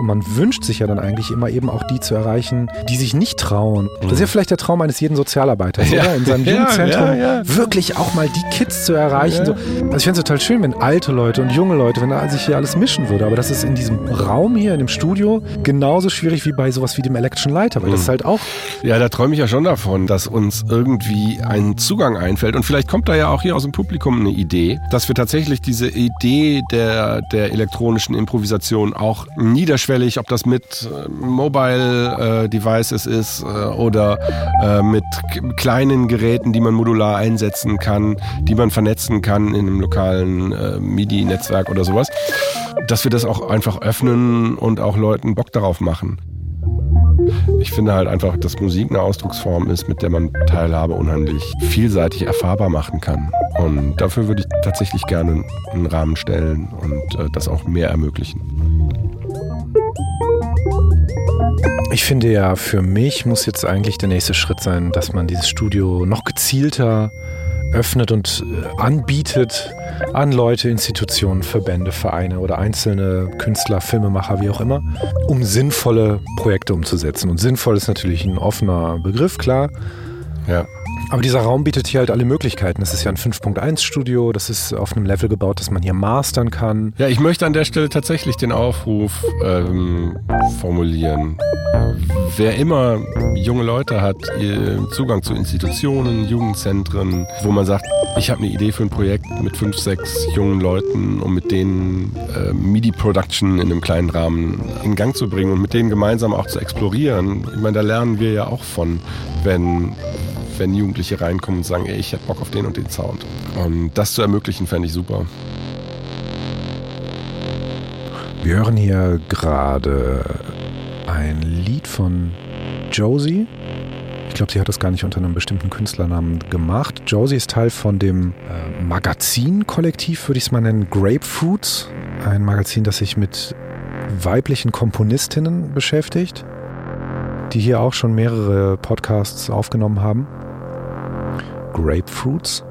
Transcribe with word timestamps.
Und 0.00 0.06
man 0.06 0.22
wünscht 0.36 0.64
sich 0.64 0.78
ja 0.78 0.86
dann 0.86 0.98
eigentlich 0.98 1.30
immer 1.30 1.50
eben 1.50 1.68
auch 1.68 1.82
die 1.88 2.00
zu 2.00 2.14
erreichen, 2.14 2.70
die 2.88 2.96
sich 2.96 3.12
nicht 3.12 3.38
trauen. 3.38 3.88
Das 4.00 4.12
ist 4.12 4.20
ja 4.20 4.26
vielleicht 4.26 4.50
der 4.50 4.56
Traum 4.56 4.80
eines 4.80 4.98
jeden 4.98 5.14
Sozialarbeiters, 5.14 5.90
Ja. 5.90 6.02
oder? 6.04 6.14
In 6.16 6.24
seinem 6.24 6.44
Jugendzentrum 6.46 7.18
ja, 7.20 7.42
wirklich 7.44 7.96
auch 7.98 8.14
mal 8.14 8.28
die 8.28 8.56
Kids 8.56 8.86
zu 8.86 8.94
erreichen. 8.94 9.44
So. 9.44 9.52
Also 9.52 9.96
ich 9.98 10.04
fände 10.04 10.18
es 10.20 10.24
total 10.24 10.40
schön, 10.40 10.62
wenn 10.62 10.72
alte 10.74 11.12
Leute 11.12 11.42
und 11.42 11.50
junge 11.52 11.74
Leute, 11.76 12.00
wenn 12.00 12.08
da 12.10 12.26
sich 12.30 12.46
hier 12.46 12.56
alles 12.56 12.76
mischen 12.76 13.08
würde. 13.10 13.26
Aber 13.26 13.36
das 13.36 13.50
ist 13.50 13.62
in 13.62 13.74
diesem 13.74 13.98
Raum 14.08 14.56
hier, 14.56 14.72
in 14.72 14.78
dem 14.78 14.88
Studio, 14.88 15.42
genauso 15.62 16.08
schwierig 16.08 16.46
wie 16.46 16.52
bei 16.52 16.70
sowas 16.70 16.96
wie 16.96 17.02
dem 17.02 17.14
Elektrischen 17.14 17.52
Leiter. 17.52 17.82
Weil 17.82 17.90
das 17.90 18.00
ist 18.00 18.08
halt 18.08 18.24
auch 18.24 18.40
Ja, 18.82 18.98
da 18.98 19.08
träume 19.10 19.34
ich 19.34 19.38
ja 19.40 19.48
schon 19.48 19.64
davon, 19.64 20.06
dass 20.06 20.26
uns 20.26 20.64
irgendwie 20.68 21.40
ein 21.46 21.76
Zugang 21.76 22.16
einfällt. 22.16 22.56
Und 22.56 22.62
vielleicht 22.62 22.88
kommt 22.88 23.08
da 23.08 23.14
ja 23.14 23.28
auch 23.28 23.42
hier 23.42 23.54
aus 23.54 23.64
dem 23.64 23.72
Publikum 23.72 24.18
eine 24.20 24.30
Idee, 24.30 24.80
dass 24.90 25.08
wir 25.08 25.14
tatsächlich 25.14 25.60
diese 25.60 25.88
Idee 25.88 26.62
der, 26.72 27.20
der 27.32 27.52
elektronischen 27.52 28.14
Improvisation 28.14 28.94
auch 28.94 29.26
niederschwellig, 29.90 30.18
ob 30.18 30.28
das 30.28 30.46
mit 30.46 30.88
äh, 30.90 31.08
Mobile 31.08 32.44
äh, 32.44 32.48
Devices 32.48 33.06
ist 33.06 33.42
äh, 33.42 33.46
oder 33.46 34.18
äh, 34.62 34.82
mit 34.82 35.04
kleinen 35.56 36.08
Geräten, 36.08 36.52
die 36.52 36.60
man 36.60 36.74
modular 36.74 37.16
einsetzen 37.16 37.78
kann, 37.78 38.16
die 38.42 38.54
man 38.54 38.70
vernetzen 38.70 39.22
kann 39.22 39.48
in 39.48 39.66
einem 39.66 39.80
lokalen 39.80 40.52
äh, 40.52 40.78
MIDI-Netzwerk 40.78 41.70
oder 41.70 41.84
sowas, 41.84 42.08
dass 42.86 43.04
wir 43.04 43.10
das 43.10 43.24
auch 43.24 43.48
einfach 43.48 43.80
öffnen 43.82 44.56
und 44.56 44.80
auch 44.80 44.96
Leuten 44.96 45.34
Bock 45.34 45.52
darauf 45.52 45.80
machen. 45.80 46.18
Ich 47.58 47.70
finde 47.72 47.92
halt 47.92 48.08
einfach, 48.08 48.36
dass 48.38 48.58
Musik 48.60 48.90
eine 48.90 49.02
Ausdrucksform 49.02 49.68
ist, 49.68 49.88
mit 49.88 50.00
der 50.00 50.10
man 50.10 50.32
Teilhabe 50.46 50.94
unheimlich 50.94 51.42
vielseitig 51.60 52.22
erfahrbar 52.22 52.70
machen 52.70 53.00
kann. 53.00 53.30
Und 53.58 54.00
dafür 54.00 54.26
würde 54.26 54.42
ich 54.42 54.48
tatsächlich 54.64 55.02
gerne 55.06 55.44
einen 55.72 55.86
Rahmen 55.86 56.16
stellen 56.16 56.68
und 56.80 57.20
äh, 57.20 57.28
das 57.32 57.48
auch 57.48 57.64
mehr 57.64 57.90
ermöglichen. 57.90 58.40
Ich 61.92 62.04
finde 62.04 62.30
ja, 62.30 62.56
für 62.56 62.82
mich 62.82 63.26
muss 63.26 63.46
jetzt 63.46 63.64
eigentlich 63.64 63.98
der 63.98 64.08
nächste 64.08 64.34
Schritt 64.34 64.60
sein, 64.60 64.92
dass 64.92 65.12
man 65.12 65.26
dieses 65.26 65.48
Studio 65.48 66.06
noch 66.06 66.24
gezielter 66.24 67.10
öffnet 67.72 68.10
und 68.10 68.44
äh, 68.44 68.80
anbietet 68.80 69.72
an 70.12 70.32
Leute, 70.32 70.68
Institutionen, 70.68 71.42
Verbände, 71.42 71.92
Vereine 71.92 72.40
oder 72.40 72.58
einzelne 72.58 73.30
Künstler, 73.38 73.80
Filmemacher, 73.80 74.40
wie 74.40 74.50
auch 74.50 74.60
immer, 74.60 74.82
um 75.28 75.44
sinnvolle 75.44 76.20
Projekte 76.36 76.74
umzusetzen. 76.74 77.30
Und 77.30 77.38
sinnvoll 77.38 77.76
ist 77.76 77.88
natürlich 77.88 78.24
ein 78.24 78.38
offener 78.38 78.98
Begriff, 78.98 79.38
klar. 79.38 79.70
Ja. 80.48 80.66
Aber 81.10 81.22
dieser 81.22 81.40
Raum 81.40 81.64
bietet 81.64 81.88
hier 81.88 82.00
halt 82.00 82.10
alle 82.10 82.24
Möglichkeiten. 82.24 82.80
Das 82.80 82.94
ist 82.94 83.02
ja 83.02 83.10
ein 83.10 83.16
5.1 83.16 83.80
Studio, 83.80 84.30
das 84.30 84.48
ist 84.48 84.72
auf 84.72 84.96
einem 84.96 85.06
Level 85.06 85.28
gebaut, 85.28 85.58
dass 85.58 85.70
man 85.70 85.82
hier 85.82 85.92
mastern 85.92 86.50
kann. 86.50 86.94
Ja, 86.98 87.08
ich 87.08 87.18
möchte 87.18 87.46
an 87.46 87.52
der 87.52 87.64
Stelle 87.64 87.88
tatsächlich 87.88 88.36
den 88.36 88.52
Aufruf 88.52 89.24
ähm, 89.44 90.16
formulieren. 90.60 91.36
Wer 92.36 92.54
immer 92.54 93.00
junge 93.34 93.64
Leute 93.64 94.00
hat, 94.00 94.16
Zugang 94.92 95.22
zu 95.24 95.34
Institutionen, 95.34 96.28
Jugendzentren, 96.28 97.26
wo 97.42 97.50
man 97.50 97.66
sagt, 97.66 97.86
ich 98.16 98.30
habe 98.30 98.42
eine 98.42 98.52
Idee 98.52 98.70
für 98.70 98.84
ein 98.84 98.90
Projekt 98.90 99.26
mit 99.42 99.56
fünf, 99.56 99.76
sechs 99.78 100.26
jungen 100.36 100.60
Leuten, 100.60 101.20
um 101.20 101.34
mit 101.34 101.50
denen 101.50 102.14
äh, 102.36 102.52
MIDI-Production 102.52 103.58
in 103.58 103.62
einem 103.62 103.80
kleinen 103.80 104.10
Rahmen 104.10 104.60
in 104.84 104.94
Gang 104.94 105.16
zu 105.16 105.28
bringen 105.28 105.52
und 105.52 105.60
mit 105.60 105.74
denen 105.74 105.90
gemeinsam 105.90 106.32
auch 106.34 106.46
zu 106.46 106.60
explorieren. 106.60 107.48
Ich 107.52 107.60
meine, 107.60 107.74
da 107.74 107.80
lernen 107.80 108.20
wir 108.20 108.32
ja 108.32 108.46
auch 108.46 108.62
von, 108.62 109.00
wenn 109.42 109.96
wenn 110.60 110.74
Jugendliche 110.74 111.20
reinkommen 111.20 111.60
und 111.60 111.64
sagen, 111.64 111.86
ey, 111.86 111.96
ich 111.96 112.12
hätte 112.12 112.26
Bock 112.26 112.40
auf 112.40 112.50
den 112.50 112.66
und 112.66 112.76
den 112.76 112.88
Sound. 112.88 113.24
Und 113.56 113.90
das 113.94 114.12
zu 114.12 114.22
ermöglichen, 114.22 114.66
fände 114.66 114.86
ich 114.86 114.92
super. 114.92 115.24
Wir 118.42 118.56
hören 118.56 118.76
hier 118.76 119.20
gerade 119.28 120.24
ein 121.06 121.42
Lied 121.42 121.86
von 121.86 122.30
Josie. 122.92 123.46
Ich 124.28 124.34
glaube, 124.34 124.52
sie 124.52 124.60
hat 124.60 124.68
das 124.68 124.78
gar 124.78 124.90
nicht 124.90 125.04
unter 125.04 125.18
einem 125.18 125.34
bestimmten 125.34 125.70
Künstlernamen 125.70 126.38
gemacht. 126.50 127.02
Josie 127.06 127.36
ist 127.36 127.50
Teil 127.50 127.70
von 127.70 127.98
dem 127.98 128.32
äh, 128.48 128.82
Magazin-Kollektiv, 128.82 130.28
würde 130.28 130.38
ich 130.38 130.44
es 130.44 130.52
mal 130.52 130.60
nennen, 130.60 130.88
Grapefruits. 130.88 131.88
Ein 132.24 132.44
Magazin, 132.44 132.84
das 132.84 132.98
sich 132.98 133.16
mit 133.16 133.54
weiblichen 134.22 134.72
Komponistinnen 134.72 135.72
beschäftigt, 135.74 136.44
die 137.52 137.60
hier 137.60 137.80
auch 137.80 137.92
schon 137.92 138.14
mehrere 138.14 138.76
Podcasts 138.76 139.50
aufgenommen 139.50 140.00
haben. 140.00 140.26
Grapefruits. 141.82 142.64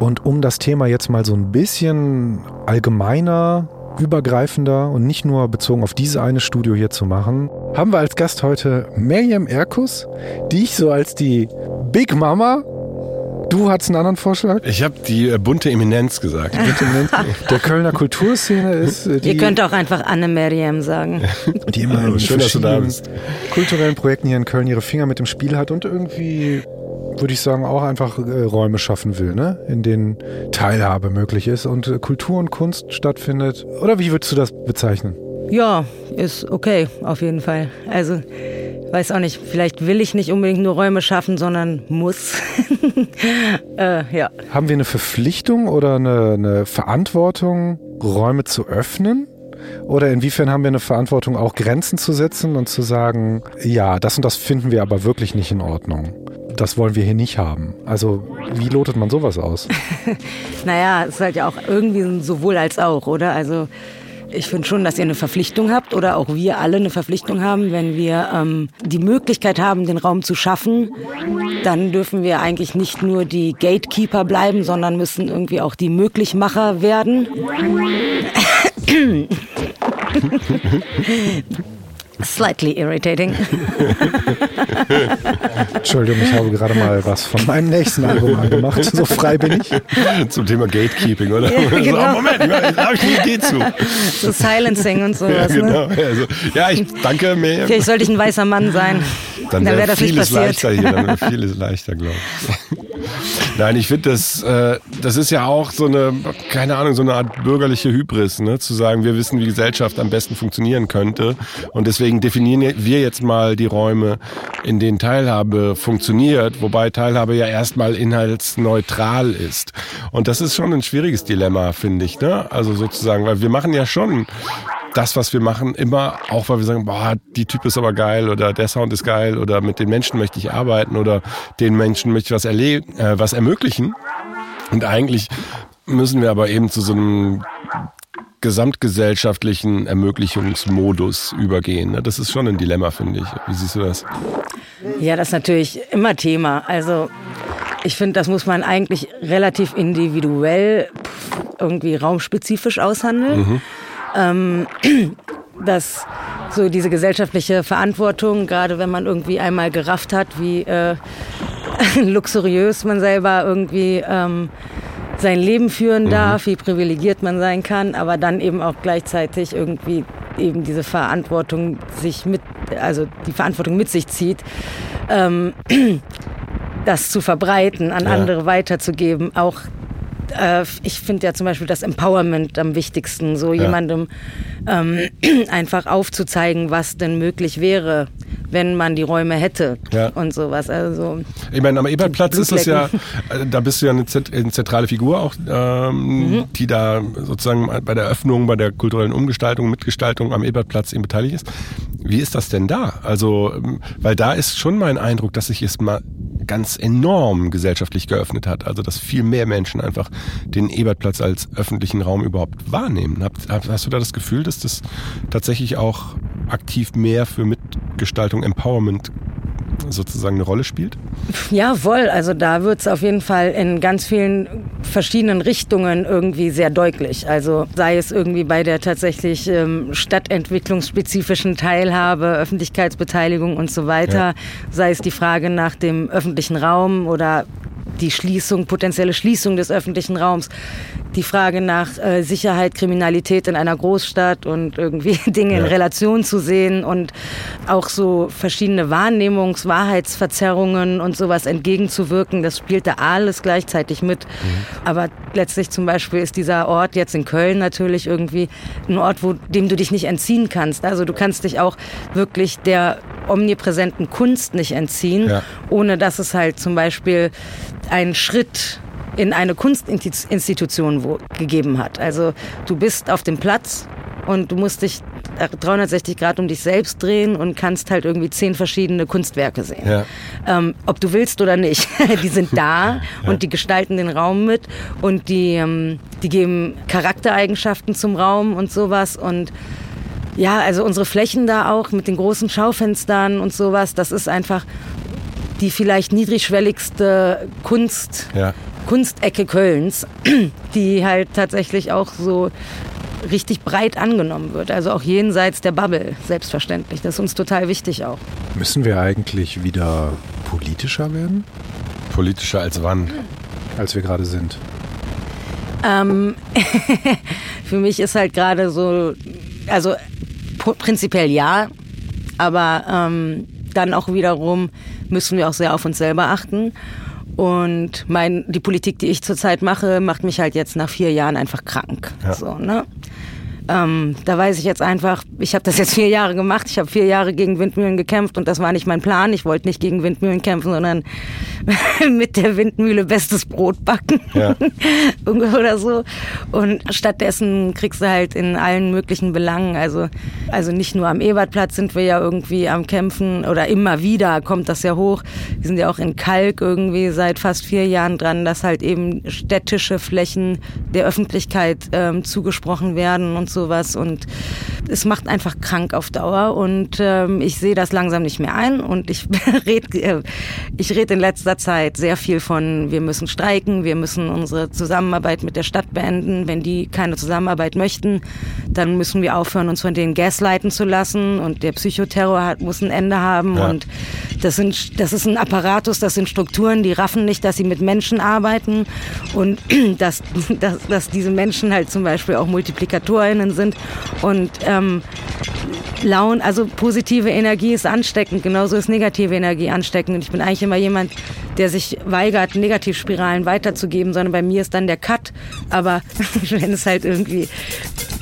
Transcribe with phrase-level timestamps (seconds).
[0.00, 3.68] Und um das Thema jetzt mal so ein bisschen allgemeiner,
[4.00, 8.16] übergreifender und nicht nur bezogen auf dieses eine Studio hier zu machen, haben wir als
[8.16, 10.06] Gast heute Miriam Erkus,
[10.50, 11.48] die ich so als die
[11.92, 12.64] Big Mama
[13.52, 14.64] Du hattest einen anderen Vorschlag?
[14.64, 16.56] Ich habe die äh, bunte Eminenz gesagt.
[16.56, 17.10] Bunte Eminenz
[17.50, 19.06] der Kölner Kulturszene ist.
[19.06, 21.20] Äh, die, Ihr könnt auch einfach Anne Miriam sagen.
[21.68, 23.10] Die immer in Schön, dass du da bist.
[23.52, 26.62] kulturellen Projekten hier in Köln ihre Finger mit dem Spiel hat und irgendwie
[27.18, 29.58] würde ich sagen, auch einfach äh, Räume schaffen will, ne?
[29.68, 30.16] in denen
[30.52, 33.66] Teilhabe möglich ist und äh, Kultur und Kunst stattfindet.
[33.80, 35.14] Oder wie würdest du das bezeichnen?
[35.50, 35.84] Ja,
[36.16, 37.68] ist okay, auf jeden Fall.
[37.90, 38.22] Also,
[38.92, 42.34] weiß auch nicht, vielleicht will ich nicht unbedingt nur Räume schaffen, sondern muss.
[43.76, 44.30] äh, ja.
[44.50, 49.28] Haben wir eine Verpflichtung oder eine, eine Verantwortung, Räume zu öffnen?
[49.84, 54.16] Oder inwiefern haben wir eine Verantwortung, auch Grenzen zu setzen und zu sagen, ja, das
[54.16, 56.14] und das finden wir aber wirklich nicht in Ordnung?
[56.62, 57.74] Das wollen wir hier nicht haben.
[57.86, 58.22] Also
[58.54, 59.66] wie lotet man sowas aus?
[60.64, 63.32] naja, es ist halt ja auch irgendwie sowohl als auch, oder?
[63.32, 63.66] Also
[64.30, 67.72] ich finde schon, dass ihr eine Verpflichtung habt oder auch wir alle eine Verpflichtung haben,
[67.72, 70.92] wenn wir ähm, die Möglichkeit haben, den Raum zu schaffen,
[71.64, 76.80] dann dürfen wir eigentlich nicht nur die Gatekeeper bleiben, sondern müssen irgendwie auch die Möglichmacher
[76.80, 77.26] werden.
[82.24, 83.34] Slightly irritating.
[85.74, 88.84] Entschuldigung, ich habe gerade mal was von meinem nächsten Album angemacht.
[88.84, 89.70] So frei bin ich.
[90.30, 91.52] Zum Thema Gatekeeping, oder?
[91.52, 91.96] Ja, genau.
[91.96, 92.40] so, oh, Moment,
[92.76, 93.58] da habe ich eine Idee zu.
[94.20, 95.54] So Silencing und sowas.
[95.54, 95.86] Ja, genau.
[95.88, 95.96] Ne?
[95.96, 97.66] Also, ja, ich danke mir.
[97.66, 99.02] Vielleicht sollte ich ein weißer Mann sein.
[99.50, 100.62] Dann, dann wäre das vieles nicht passiert.
[100.62, 100.92] leichter hier.
[100.92, 102.78] Dann wäre vieles leichter, glaube ich.
[103.58, 106.12] Nein, ich finde, das, äh, das ist ja auch so eine,
[106.50, 108.58] keine Ahnung, so eine Art bürgerliche Hybris, ne?
[108.58, 111.36] zu sagen, wir wissen, wie Gesellschaft am besten funktionieren könnte.
[111.72, 114.18] Und deswegen definieren wir jetzt mal die Räume,
[114.64, 119.72] in denen Teilhabe funktioniert, wobei Teilhabe ja erstmal inhaltsneutral ist.
[120.10, 122.20] Und das ist schon ein schwieriges Dilemma, finde ich.
[122.20, 122.50] Ne?
[122.50, 124.26] Also sozusagen, weil wir machen ja schon
[124.94, 128.28] das, was wir machen, immer auch, weil wir sagen, boah, die Typ ist aber geil
[128.28, 131.22] oder der Sound ist geil oder mit den Menschen möchte ich arbeiten oder
[131.60, 133.94] den Menschen möchte ich was erleben, äh, was ermöglichen.
[134.70, 135.28] Und eigentlich
[135.86, 137.44] müssen wir aber eben zu so einem
[138.40, 141.92] gesamtgesellschaftlichen Ermöglichungsmodus übergehen.
[141.92, 142.02] Ne?
[142.02, 143.26] Das ist schon ein Dilemma, finde ich.
[143.46, 144.04] Wie siehst du das?
[144.98, 146.64] Ja, das ist natürlich immer Thema.
[146.66, 147.08] Also
[147.84, 150.88] ich finde, das muss man eigentlich relativ individuell
[151.60, 153.38] irgendwie raumspezifisch aushandeln.
[153.38, 153.62] Mhm
[154.16, 154.66] ähm,
[155.64, 156.06] dass
[156.50, 160.96] so diese gesellschaftliche Verantwortung, gerade wenn man irgendwie einmal gerafft hat, wie äh,
[162.00, 164.50] luxuriös man selber irgendwie ähm,
[165.18, 166.10] sein Leben führen mhm.
[166.10, 170.04] darf, wie privilegiert man sein kann, aber dann eben auch gleichzeitig irgendwie
[170.38, 172.40] eben diese Verantwortung sich mit,
[172.80, 174.42] also die Verantwortung mit sich zieht,
[175.08, 175.54] ähm,
[176.84, 178.10] das zu verbreiten, an ja.
[178.10, 179.60] andere weiterzugeben, auch
[180.38, 183.64] äh, ich finde ja zum Beispiel das Empowerment am wichtigsten, so ja.
[183.64, 184.08] jemandem
[184.66, 184.98] ähm,
[185.50, 188.08] einfach aufzuzeigen, was denn möglich wäre,
[188.50, 190.08] wenn man die Räume hätte ja.
[190.08, 190.70] und sowas.
[190.70, 191.20] Also
[191.52, 192.86] ich meine, am Ebertplatz ist das ja,
[193.28, 196.44] äh, da bist du ja eine, zentrale Figur auch, ähm, mhm.
[196.54, 201.34] die da sozusagen bei der Öffnung, bei der kulturellen Umgestaltung, Mitgestaltung am Ebertplatz eben beteiligt
[201.34, 201.52] ist.
[202.04, 203.00] Wie ist das denn da?
[203.02, 206.02] Also, ähm, weil da ist schon mein Eindruck, dass sich es mal
[206.52, 208.66] ganz enorm gesellschaftlich geöffnet hat.
[208.66, 210.10] Also dass viel mehr Menschen einfach
[210.44, 213.26] den Ebertplatz als öffentlichen Raum überhaupt wahrnehmen.
[213.48, 214.82] Hast du da das Gefühl, dass das
[215.30, 216.14] tatsächlich auch
[216.48, 219.10] aktiv mehr für Mitgestaltung, Empowerment
[219.90, 220.96] sozusagen eine Rolle spielt?
[221.50, 222.08] Ja, voll.
[222.08, 224.48] Also da wird es auf jeden Fall in ganz vielen
[224.82, 227.28] verschiedenen Richtungen irgendwie sehr deutlich.
[227.28, 234.34] Also sei es irgendwie bei der tatsächlich ähm, stadtentwicklungsspezifischen Teilhabe, Öffentlichkeitsbeteiligung und so weiter, ja.
[234.70, 237.44] sei es die Frage nach dem öffentlichen Raum oder
[238.00, 240.48] die Schließung, potenzielle Schließung des öffentlichen Raums,
[241.14, 245.58] die Frage nach äh, Sicherheit, Kriminalität in einer Großstadt und irgendwie Dinge ja.
[245.60, 247.12] in Relation zu sehen und
[247.66, 254.24] auch so verschiedene Wahrnehmungs-, Wahrheitsverzerrungen und sowas entgegenzuwirken, das spielt da alles gleichzeitig mit.
[254.24, 254.86] Mhm.
[254.86, 258.48] Aber letztlich zum Beispiel ist dieser Ort jetzt in Köln natürlich irgendwie
[258.88, 260.84] ein Ort, wo, dem du dich nicht entziehen kannst.
[260.84, 261.76] Also du kannst dich auch
[262.14, 265.42] wirklich der omnipräsenten Kunst nicht entziehen, ja.
[265.70, 267.30] ohne dass es halt zum Beispiel
[267.90, 268.80] einen Schritt
[269.16, 271.98] in eine Kunstinstitution wo, gegeben hat.
[271.98, 272.32] Also
[272.66, 273.86] du bist auf dem Platz
[274.26, 275.02] und du musst dich
[275.60, 279.86] 360 Grad um dich selbst drehen und kannst halt irgendwie zehn verschiedene Kunstwerke sehen.
[279.86, 280.04] Ja.
[280.46, 281.88] Ähm, ob du willst oder nicht.
[282.22, 283.28] die sind da ja.
[283.28, 284.62] und die gestalten den Raum mit
[285.00, 289.52] und die, ähm, die geben Charaktereigenschaften zum Raum und sowas und
[290.36, 294.64] ja, also unsere Flächen da auch mit den großen Schaufenstern und sowas, das ist einfach
[295.62, 298.52] die vielleicht niedrigschwelligste Kunst, ja.
[298.86, 300.06] Kunstecke Kölns,
[300.74, 302.50] die halt tatsächlich auch so
[303.30, 304.72] richtig breit angenommen wird.
[304.72, 307.00] Also auch jenseits der Bubble, selbstverständlich.
[307.00, 308.18] Das ist uns total wichtig auch.
[308.56, 310.12] Müssen wir eigentlich wieder
[310.50, 311.44] politischer werden?
[312.12, 313.10] Politischer als wann?
[313.78, 314.58] Als wir gerade sind.
[315.84, 316.34] Ähm,
[317.64, 319.14] für mich ist halt gerade so,
[319.68, 319.94] also
[320.58, 321.68] prinzipiell ja,
[322.38, 324.70] aber ähm, dann auch wiederum
[325.12, 326.72] müssen wir auch sehr auf uns selber achten.
[327.36, 331.36] Und mein, die Politik, die ich zurzeit mache, macht mich halt jetzt nach vier Jahren
[331.36, 332.12] einfach krank.
[332.22, 332.34] Ja.
[332.34, 332.84] So, ne?
[333.68, 336.90] Ähm, da weiß ich jetzt einfach, ich habe das jetzt vier Jahre gemacht, ich habe
[336.90, 339.32] vier Jahre gegen Windmühlen gekämpft und das war nicht mein Plan.
[339.32, 341.04] Ich wollte nicht gegen Windmühlen kämpfen, sondern
[342.10, 344.56] mit der Windmühle bestes Brot backen ja.
[345.26, 346.04] oder so.
[346.50, 350.08] Und stattdessen kriegst du halt in allen möglichen Belangen, also,
[350.48, 354.68] also nicht nur am Ebertplatz sind wir ja irgendwie am Kämpfen oder immer wieder kommt
[354.68, 355.22] das ja hoch.
[355.58, 359.22] Wir sind ja auch in Kalk irgendwie seit fast vier Jahren dran, dass halt eben
[359.30, 360.58] städtische Flächen
[360.92, 363.96] der Öffentlichkeit ähm, zugesprochen werden und sowas.
[363.96, 364.26] Und
[364.88, 366.56] es macht einfach krank auf Dauer.
[366.56, 368.80] Und ähm, ich sehe das langsam nicht mehr ein.
[368.80, 369.26] Und ich
[369.66, 370.22] rede äh,
[370.76, 375.42] ich red in letzter Zeit sehr viel von, wir müssen streiken, wir müssen unsere Zusammenarbeit
[375.42, 376.48] mit der Stadt beenden.
[376.48, 378.20] Wenn die keine Zusammenarbeit möchten,
[378.68, 381.38] dann müssen wir aufhören, uns von denen gaslighten zu lassen.
[381.38, 383.56] Und der Psychoterror hat, muss ein Ende haben.
[383.56, 383.68] Ja.
[383.70, 383.86] Und
[384.40, 387.80] das, sind, das ist ein Apparatus, das sind Strukturen, die raffen nicht, dass sie mit
[387.80, 388.86] Menschen arbeiten.
[389.34, 389.60] Und
[389.98, 390.22] dass,
[390.60, 393.76] dass, dass diese Menschen halt zum Beispiel auch Multiplikatorinnen Freundinnen sind.
[394.22, 395.02] Und ähm,
[396.02, 400.16] Laun, also positive Energie ist ansteckend, genauso ist negative Energie ansteckend.
[400.16, 401.12] Und ich bin eigentlich immer jemand,
[401.58, 405.32] der sich weigert, Negativspiralen weiterzugeben, sondern bei mir ist dann der Cut.
[405.70, 406.02] Aber
[406.50, 407.48] wenn es halt irgendwie,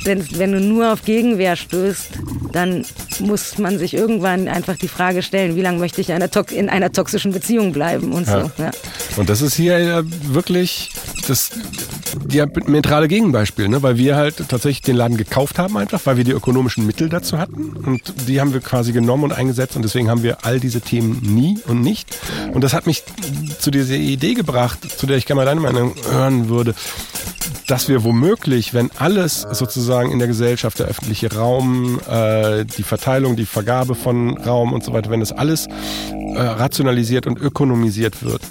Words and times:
wenn, 0.03 0.23
wenn 0.37 0.51
du 0.51 0.59
nur 0.59 0.93
auf 0.93 1.03
Gegenwehr 1.05 1.55
stößt, 1.55 2.09
dann 2.51 2.85
muss 3.19 3.57
man 3.57 3.79
sich 3.79 3.93
irgendwann 3.93 4.47
einfach 4.47 4.77
die 4.77 4.87
Frage 4.87 5.23
stellen, 5.23 5.55
wie 5.55 5.61
lange 5.61 5.79
möchte 5.79 6.01
ich 6.01 6.09
in 6.09 6.15
einer, 6.15 6.29
in 6.51 6.69
einer 6.69 6.91
toxischen 6.91 7.31
Beziehung 7.31 7.71
bleiben 7.71 8.11
und 8.11 8.27
ja. 8.27 8.41
so. 8.41 8.51
Ja. 8.61 8.71
Und 9.15 9.29
das 9.29 9.41
ist 9.41 9.55
hier 9.55 10.03
wirklich 10.23 10.91
das 11.27 11.51
diametrale 12.25 13.07
Gegenbeispiel, 13.07 13.67
ne? 13.67 13.81
weil 13.83 13.97
wir 13.97 14.15
halt 14.15 14.49
tatsächlich 14.49 14.81
den 14.81 14.95
Laden 14.95 15.17
gekauft 15.17 15.59
haben 15.59 15.77
einfach, 15.77 16.01
weil 16.05 16.17
wir 16.17 16.23
die 16.23 16.31
ökonomischen 16.31 16.85
Mittel 16.85 17.09
dazu 17.09 17.37
hatten 17.37 17.75
und 17.77 18.13
die 18.27 18.39
haben 18.41 18.53
wir 18.53 18.61
quasi 18.61 18.91
genommen 18.91 19.25
und 19.25 19.33
eingesetzt 19.33 19.75
und 19.75 19.83
deswegen 19.83 20.09
haben 20.09 20.23
wir 20.23 20.45
all 20.45 20.59
diese 20.59 20.81
Themen 20.81 21.19
nie 21.21 21.59
und 21.67 21.81
nicht. 21.81 22.17
Und 22.53 22.63
das 22.63 22.73
hat 22.73 22.87
mich 22.87 23.03
zu 23.59 23.71
dieser 23.71 23.95
Idee 23.95 24.33
gebracht, 24.33 24.79
zu 24.97 25.07
der 25.07 25.17
ich 25.17 25.25
gerne 25.25 25.41
mal 25.41 25.45
deine 25.45 25.61
Meinung 25.61 25.95
hören 26.11 26.49
würde, 26.49 26.75
dass 27.67 27.87
wir 27.87 28.03
womöglich, 28.03 28.73
wenn 28.73 28.91
alles 28.97 29.47
sozusagen 29.51 30.11
in 30.11 30.19
der 30.19 30.27
Gesellschaft, 30.27 30.79
der 30.79 30.87
öffentliche 30.87 31.33
Raum, 31.33 31.99
äh, 32.09 32.65
die 32.65 32.83
Verteilung, 32.83 33.35
die 33.35 33.45
Vergabe 33.45 33.95
von 33.95 34.37
Raum 34.37 34.73
und 34.73 34.83
so 34.83 34.93
weiter, 34.93 35.09
wenn 35.09 35.21
das 35.21 35.31
alles 35.31 35.67
äh, 36.35 36.39
rationalisiert 36.39 37.27
und 37.27 37.39
ökonomisiert 37.39 38.23
wird, 38.23 38.41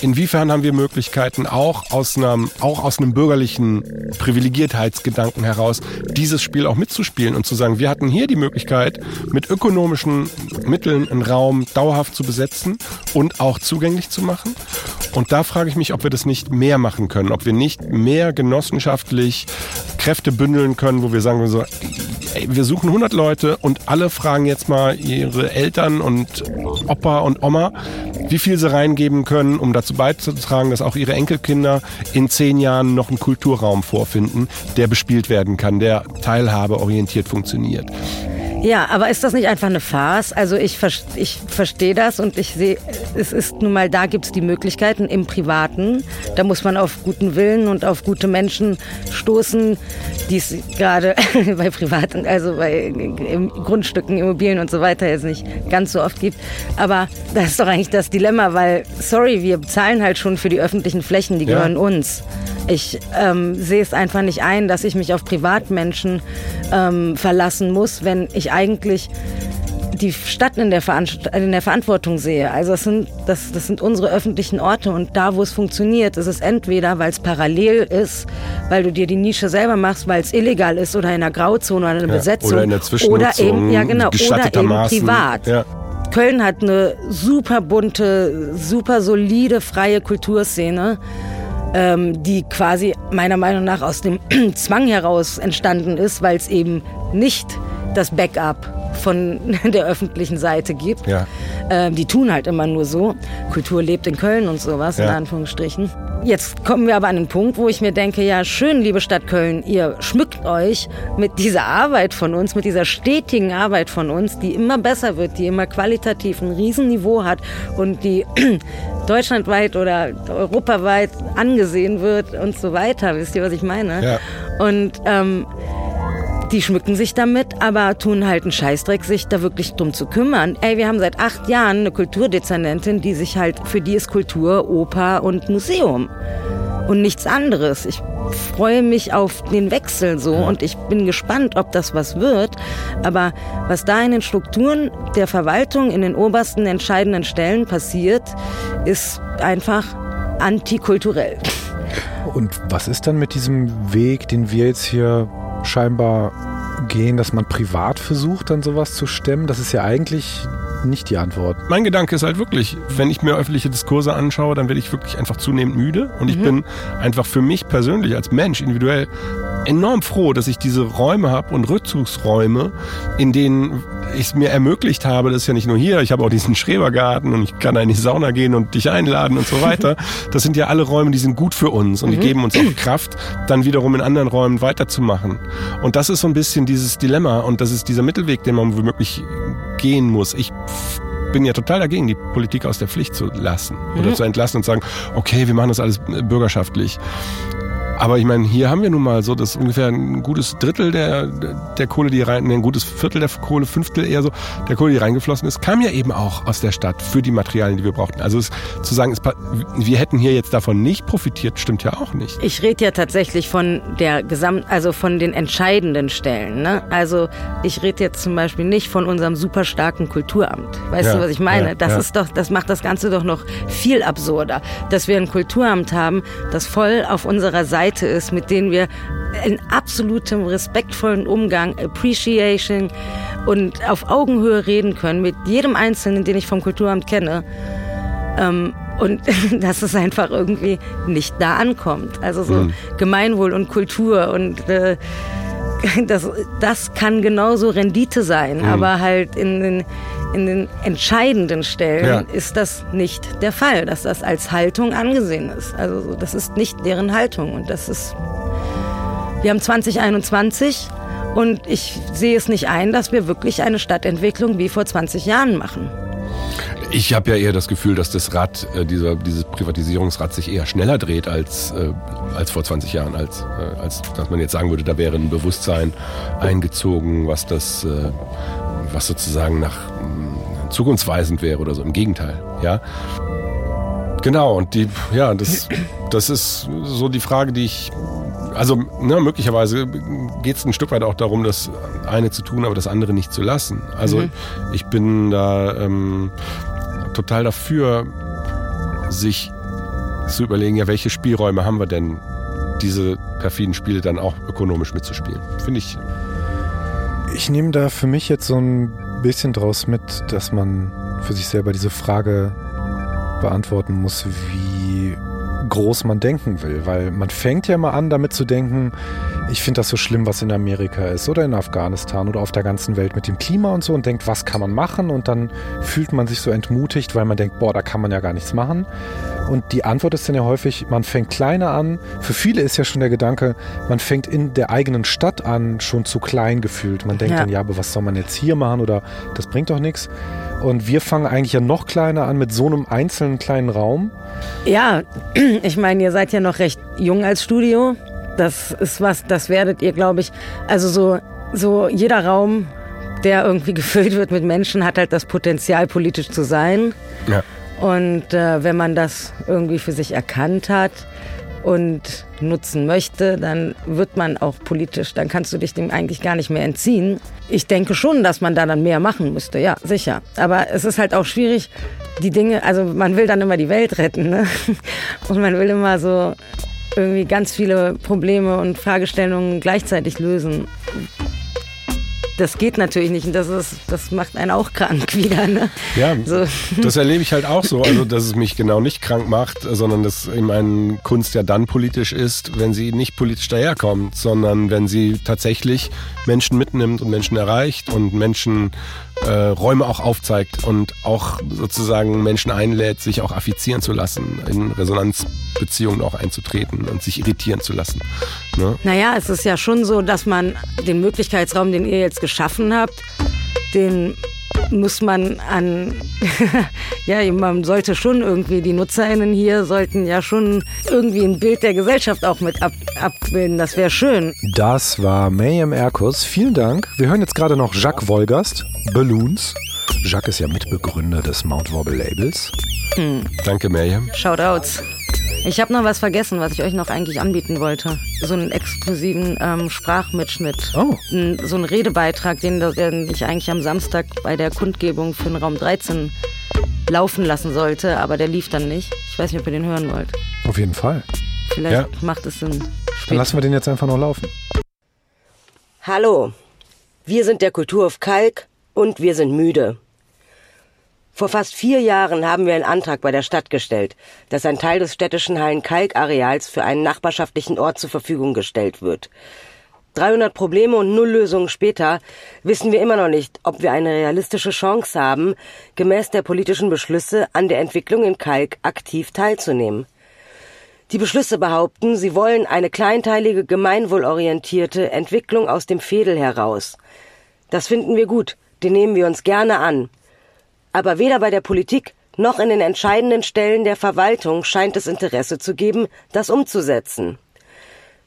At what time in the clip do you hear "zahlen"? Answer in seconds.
59.62-60.02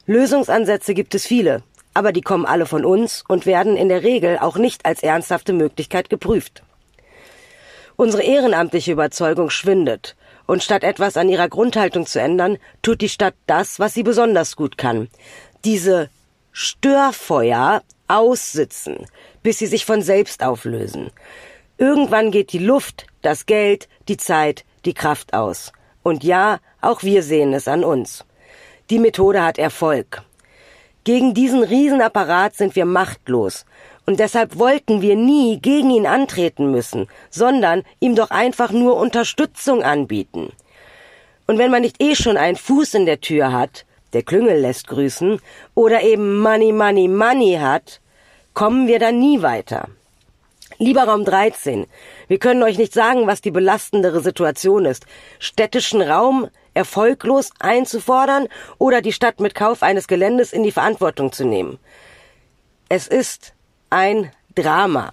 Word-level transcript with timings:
Lösungsansätze 0.06 0.94
gibt 0.94 1.14
es 1.14 1.26
viele, 1.26 1.62
aber 1.94 2.12
die 2.12 2.20
kommen 2.20 2.46
alle 2.46 2.66
von 2.66 2.84
uns 2.84 3.24
und 3.26 3.46
werden 3.46 3.76
in 3.76 3.88
der 3.88 4.02
Regel 4.02 4.38
auch 4.38 4.56
nicht 4.56 4.86
als 4.86 5.02
ernsthafte 5.02 5.52
Möglichkeit 5.52 6.08
geprüft. 6.08 6.62
Unsere 7.96 8.22
ehrenamtliche 8.22 8.92
Überzeugung 8.92 9.50
schwindet, 9.50 10.16
und 10.46 10.62
statt 10.62 10.84
etwas 10.84 11.16
an 11.16 11.28
ihrer 11.28 11.48
Grundhaltung 11.48 12.06
zu 12.06 12.20
ändern, 12.20 12.58
tut 12.82 13.00
die 13.00 13.08
Stadt 13.08 13.34
das, 13.46 13.80
was 13.80 13.94
sie 13.94 14.04
besonders 14.04 14.54
gut 14.54 14.78
kann. 14.78 15.08
Diese 15.64 16.08
Störfeuer 16.52 17.82
aussitzen, 18.06 19.06
bis 19.42 19.58
sie 19.58 19.66
sich 19.66 19.84
von 19.84 20.02
selbst 20.02 20.44
auflösen. 20.44 21.10
Irgendwann 21.78 22.30
geht 22.30 22.52
die 22.52 22.58
Luft, 22.58 23.06
das 23.20 23.44
Geld, 23.44 23.88
die 24.08 24.16
Zeit, 24.16 24.64
die 24.86 24.94
Kraft 24.94 25.34
aus. 25.34 25.72
Und 26.02 26.24
ja, 26.24 26.58
auch 26.80 27.02
wir 27.02 27.22
sehen 27.22 27.52
es 27.52 27.68
an 27.68 27.84
uns. 27.84 28.24
Die 28.88 28.98
Methode 28.98 29.42
hat 29.42 29.58
Erfolg. 29.58 30.22
Gegen 31.04 31.34
diesen 31.34 31.62
Riesenapparat 31.62 32.54
sind 32.54 32.76
wir 32.76 32.86
machtlos. 32.86 33.66
Und 34.06 34.20
deshalb 34.20 34.58
wollten 34.58 35.02
wir 35.02 35.16
nie 35.16 35.60
gegen 35.60 35.90
ihn 35.90 36.06
antreten 36.06 36.70
müssen, 36.70 37.08
sondern 37.28 37.82
ihm 38.00 38.14
doch 38.14 38.30
einfach 38.30 38.70
nur 38.70 38.96
Unterstützung 38.96 39.82
anbieten. 39.82 40.52
Und 41.46 41.58
wenn 41.58 41.70
man 41.70 41.82
nicht 41.82 42.02
eh 42.02 42.14
schon 42.14 42.36
einen 42.36 42.56
Fuß 42.56 42.94
in 42.94 43.06
der 43.06 43.20
Tür 43.20 43.52
hat, 43.52 43.84
der 44.14 44.22
Klüngel 44.22 44.60
lässt 44.60 44.88
grüßen, 44.88 45.40
oder 45.74 46.02
eben 46.02 46.38
Money, 46.38 46.72
Money, 46.72 47.08
Money 47.08 47.58
hat, 47.60 48.00
kommen 48.54 48.86
wir 48.86 48.98
dann 48.98 49.18
nie 49.18 49.42
weiter. 49.42 49.88
Lieber 50.78 51.04
Raum 51.04 51.24
13, 51.24 51.86
wir 52.28 52.38
können 52.38 52.62
euch 52.62 52.76
nicht 52.76 52.92
sagen, 52.92 53.26
was 53.26 53.40
die 53.40 53.50
belastendere 53.50 54.20
Situation 54.20 54.84
ist. 54.84 55.06
Städtischen 55.38 56.02
Raum 56.02 56.48
erfolglos 56.74 57.50
einzufordern 57.58 58.48
oder 58.76 59.00
die 59.00 59.12
Stadt 59.12 59.40
mit 59.40 59.54
Kauf 59.54 59.82
eines 59.82 60.06
Geländes 60.06 60.52
in 60.52 60.62
die 60.62 60.72
Verantwortung 60.72 61.32
zu 61.32 61.46
nehmen. 61.46 61.78
Es 62.90 63.06
ist 63.06 63.54
ein 63.88 64.30
Drama. 64.54 65.12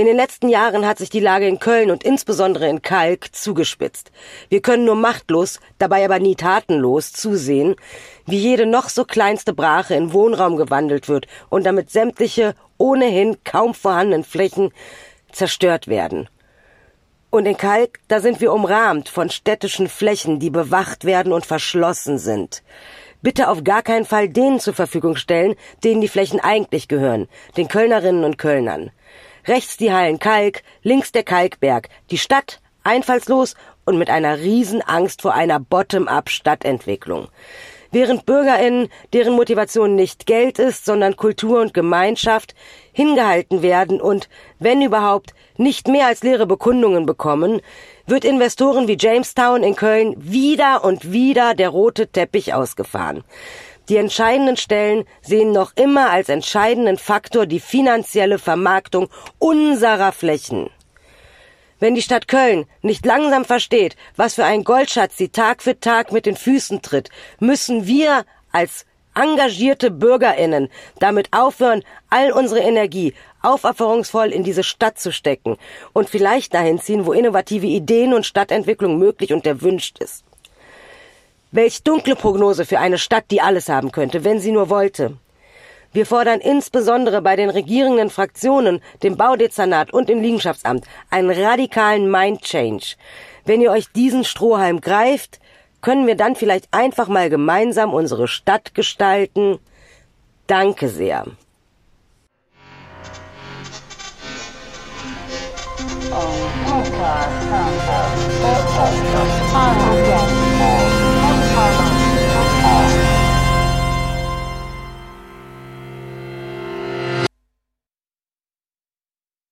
In 0.00 0.06
den 0.06 0.16
letzten 0.16 0.48
Jahren 0.48 0.86
hat 0.86 0.96
sich 0.96 1.10
die 1.10 1.20
Lage 1.20 1.46
in 1.46 1.58
Köln 1.58 1.90
und 1.90 2.04
insbesondere 2.04 2.66
in 2.66 2.80
Kalk 2.80 3.34
zugespitzt. 3.34 4.10
Wir 4.48 4.62
können 4.62 4.86
nur 4.86 4.94
machtlos, 4.94 5.60
dabei 5.76 6.02
aber 6.06 6.18
nie 6.18 6.36
tatenlos 6.36 7.12
zusehen, 7.12 7.76
wie 8.24 8.38
jede 8.38 8.64
noch 8.64 8.88
so 8.88 9.04
kleinste 9.04 9.52
Brache 9.52 9.94
in 9.94 10.14
Wohnraum 10.14 10.56
gewandelt 10.56 11.10
wird 11.10 11.26
und 11.50 11.66
damit 11.66 11.90
sämtliche 11.90 12.54
ohnehin 12.78 13.36
kaum 13.44 13.74
vorhandenen 13.74 14.24
Flächen 14.24 14.72
zerstört 15.32 15.86
werden. 15.86 16.30
Und 17.28 17.44
in 17.44 17.58
Kalk, 17.58 17.98
da 18.08 18.20
sind 18.20 18.40
wir 18.40 18.54
umrahmt 18.54 19.10
von 19.10 19.28
städtischen 19.28 19.86
Flächen, 19.86 20.40
die 20.40 20.48
bewacht 20.48 21.04
werden 21.04 21.34
und 21.34 21.44
verschlossen 21.44 22.16
sind. 22.16 22.62
Bitte 23.20 23.50
auf 23.50 23.64
gar 23.64 23.82
keinen 23.82 24.06
Fall 24.06 24.30
denen 24.30 24.60
zur 24.60 24.72
Verfügung 24.72 25.16
stellen, 25.16 25.56
denen 25.84 26.00
die 26.00 26.08
Flächen 26.08 26.40
eigentlich 26.40 26.88
gehören, 26.88 27.28
den 27.58 27.68
Kölnerinnen 27.68 28.24
und 28.24 28.38
Kölnern. 28.38 28.92
Rechts 29.46 29.76
die 29.76 29.92
Hallen 29.92 30.18
Kalk, 30.18 30.62
links 30.82 31.12
der 31.12 31.22
Kalkberg, 31.22 31.88
die 32.10 32.18
Stadt 32.18 32.60
einfallslos 32.82 33.54
und 33.84 33.98
mit 33.98 34.10
einer 34.10 34.38
Riesenangst 34.38 35.22
vor 35.22 35.34
einer 35.34 35.60
Bottom-up-Stadtentwicklung. 35.60 37.28
Während 37.92 38.24
BürgerInnen, 38.24 38.88
deren 39.12 39.34
Motivation 39.34 39.96
nicht 39.96 40.26
Geld 40.26 40.60
ist, 40.60 40.84
sondern 40.84 41.16
Kultur 41.16 41.60
und 41.60 41.74
Gemeinschaft, 41.74 42.54
hingehalten 42.92 43.62
werden 43.62 44.00
und, 44.00 44.28
wenn 44.60 44.80
überhaupt, 44.80 45.34
nicht 45.56 45.88
mehr 45.88 46.06
als 46.06 46.22
leere 46.22 46.46
Bekundungen 46.46 47.04
bekommen, 47.04 47.60
wird 48.10 48.24
Investoren 48.24 48.88
wie 48.88 48.96
Jamestown 48.98 49.62
in 49.62 49.76
Köln 49.76 50.14
wieder 50.18 50.82
und 50.84 51.12
wieder 51.12 51.54
der 51.54 51.68
rote 51.68 52.08
Teppich 52.08 52.52
ausgefahren. 52.52 53.22
Die 53.88 53.96
entscheidenden 53.96 54.56
Stellen 54.56 55.04
sehen 55.22 55.52
noch 55.52 55.72
immer 55.76 56.10
als 56.10 56.28
entscheidenden 56.28 56.98
Faktor 56.98 57.46
die 57.46 57.60
finanzielle 57.60 58.38
Vermarktung 58.38 59.08
unserer 59.38 60.12
Flächen. 60.12 60.70
Wenn 61.78 61.94
die 61.94 62.02
Stadt 62.02 62.28
Köln 62.28 62.66
nicht 62.82 63.06
langsam 63.06 63.44
versteht, 63.44 63.96
was 64.16 64.34
für 64.34 64.44
ein 64.44 64.64
Goldschatz 64.64 65.16
sie 65.16 65.30
Tag 65.30 65.62
für 65.62 65.78
Tag 65.78 66.12
mit 66.12 66.26
den 66.26 66.36
Füßen 66.36 66.82
tritt, 66.82 67.08
müssen 67.38 67.86
wir 67.86 68.24
als 68.52 68.84
engagierte 69.20 69.90
Bürgerinnen 69.90 70.68
damit 70.98 71.28
aufhören, 71.32 71.84
all 72.08 72.32
unsere 72.32 72.60
Energie 72.60 73.14
aufopferungsvoll 73.42 74.28
in 74.28 74.44
diese 74.44 74.62
Stadt 74.62 74.98
zu 74.98 75.12
stecken 75.12 75.56
und 75.92 76.08
vielleicht 76.08 76.54
dahin 76.54 76.78
ziehen, 76.78 77.06
wo 77.06 77.12
innovative 77.12 77.66
Ideen 77.66 78.14
und 78.14 78.26
Stadtentwicklung 78.26 78.98
möglich 78.98 79.32
und 79.32 79.46
erwünscht 79.46 79.98
ist. 79.98 80.24
Welch 81.52 81.82
dunkle 81.82 82.16
Prognose 82.16 82.64
für 82.64 82.78
eine 82.78 82.98
Stadt, 82.98 83.24
die 83.30 83.40
alles 83.40 83.68
haben 83.68 83.92
könnte, 83.92 84.24
wenn 84.24 84.38
sie 84.38 84.52
nur 84.52 84.70
wollte. 84.70 85.16
Wir 85.92 86.06
fordern 86.06 86.38
insbesondere 86.38 87.20
bei 87.20 87.34
den 87.34 87.50
regierenden 87.50 88.10
Fraktionen, 88.10 88.80
dem 89.02 89.16
Baudezernat 89.16 89.92
und 89.92 90.08
dem 90.08 90.22
Liegenschaftsamt 90.22 90.84
einen 91.10 91.30
radikalen 91.30 92.08
Mind 92.08 92.42
Change. 92.42 92.94
Wenn 93.44 93.60
ihr 93.60 93.72
euch 93.72 93.90
diesen 93.90 94.22
Strohhalm 94.22 94.80
greift, 94.80 95.39
können 95.80 96.06
wir 96.06 96.14
dann 96.16 96.36
vielleicht 96.36 96.68
einfach 96.72 97.08
mal 97.08 97.30
gemeinsam 97.30 97.94
unsere 97.94 98.28
Stadt 98.28 98.74
gestalten? 98.74 99.58
Danke 100.46 100.88
sehr. 100.88 101.24
Oh, 106.12 106.50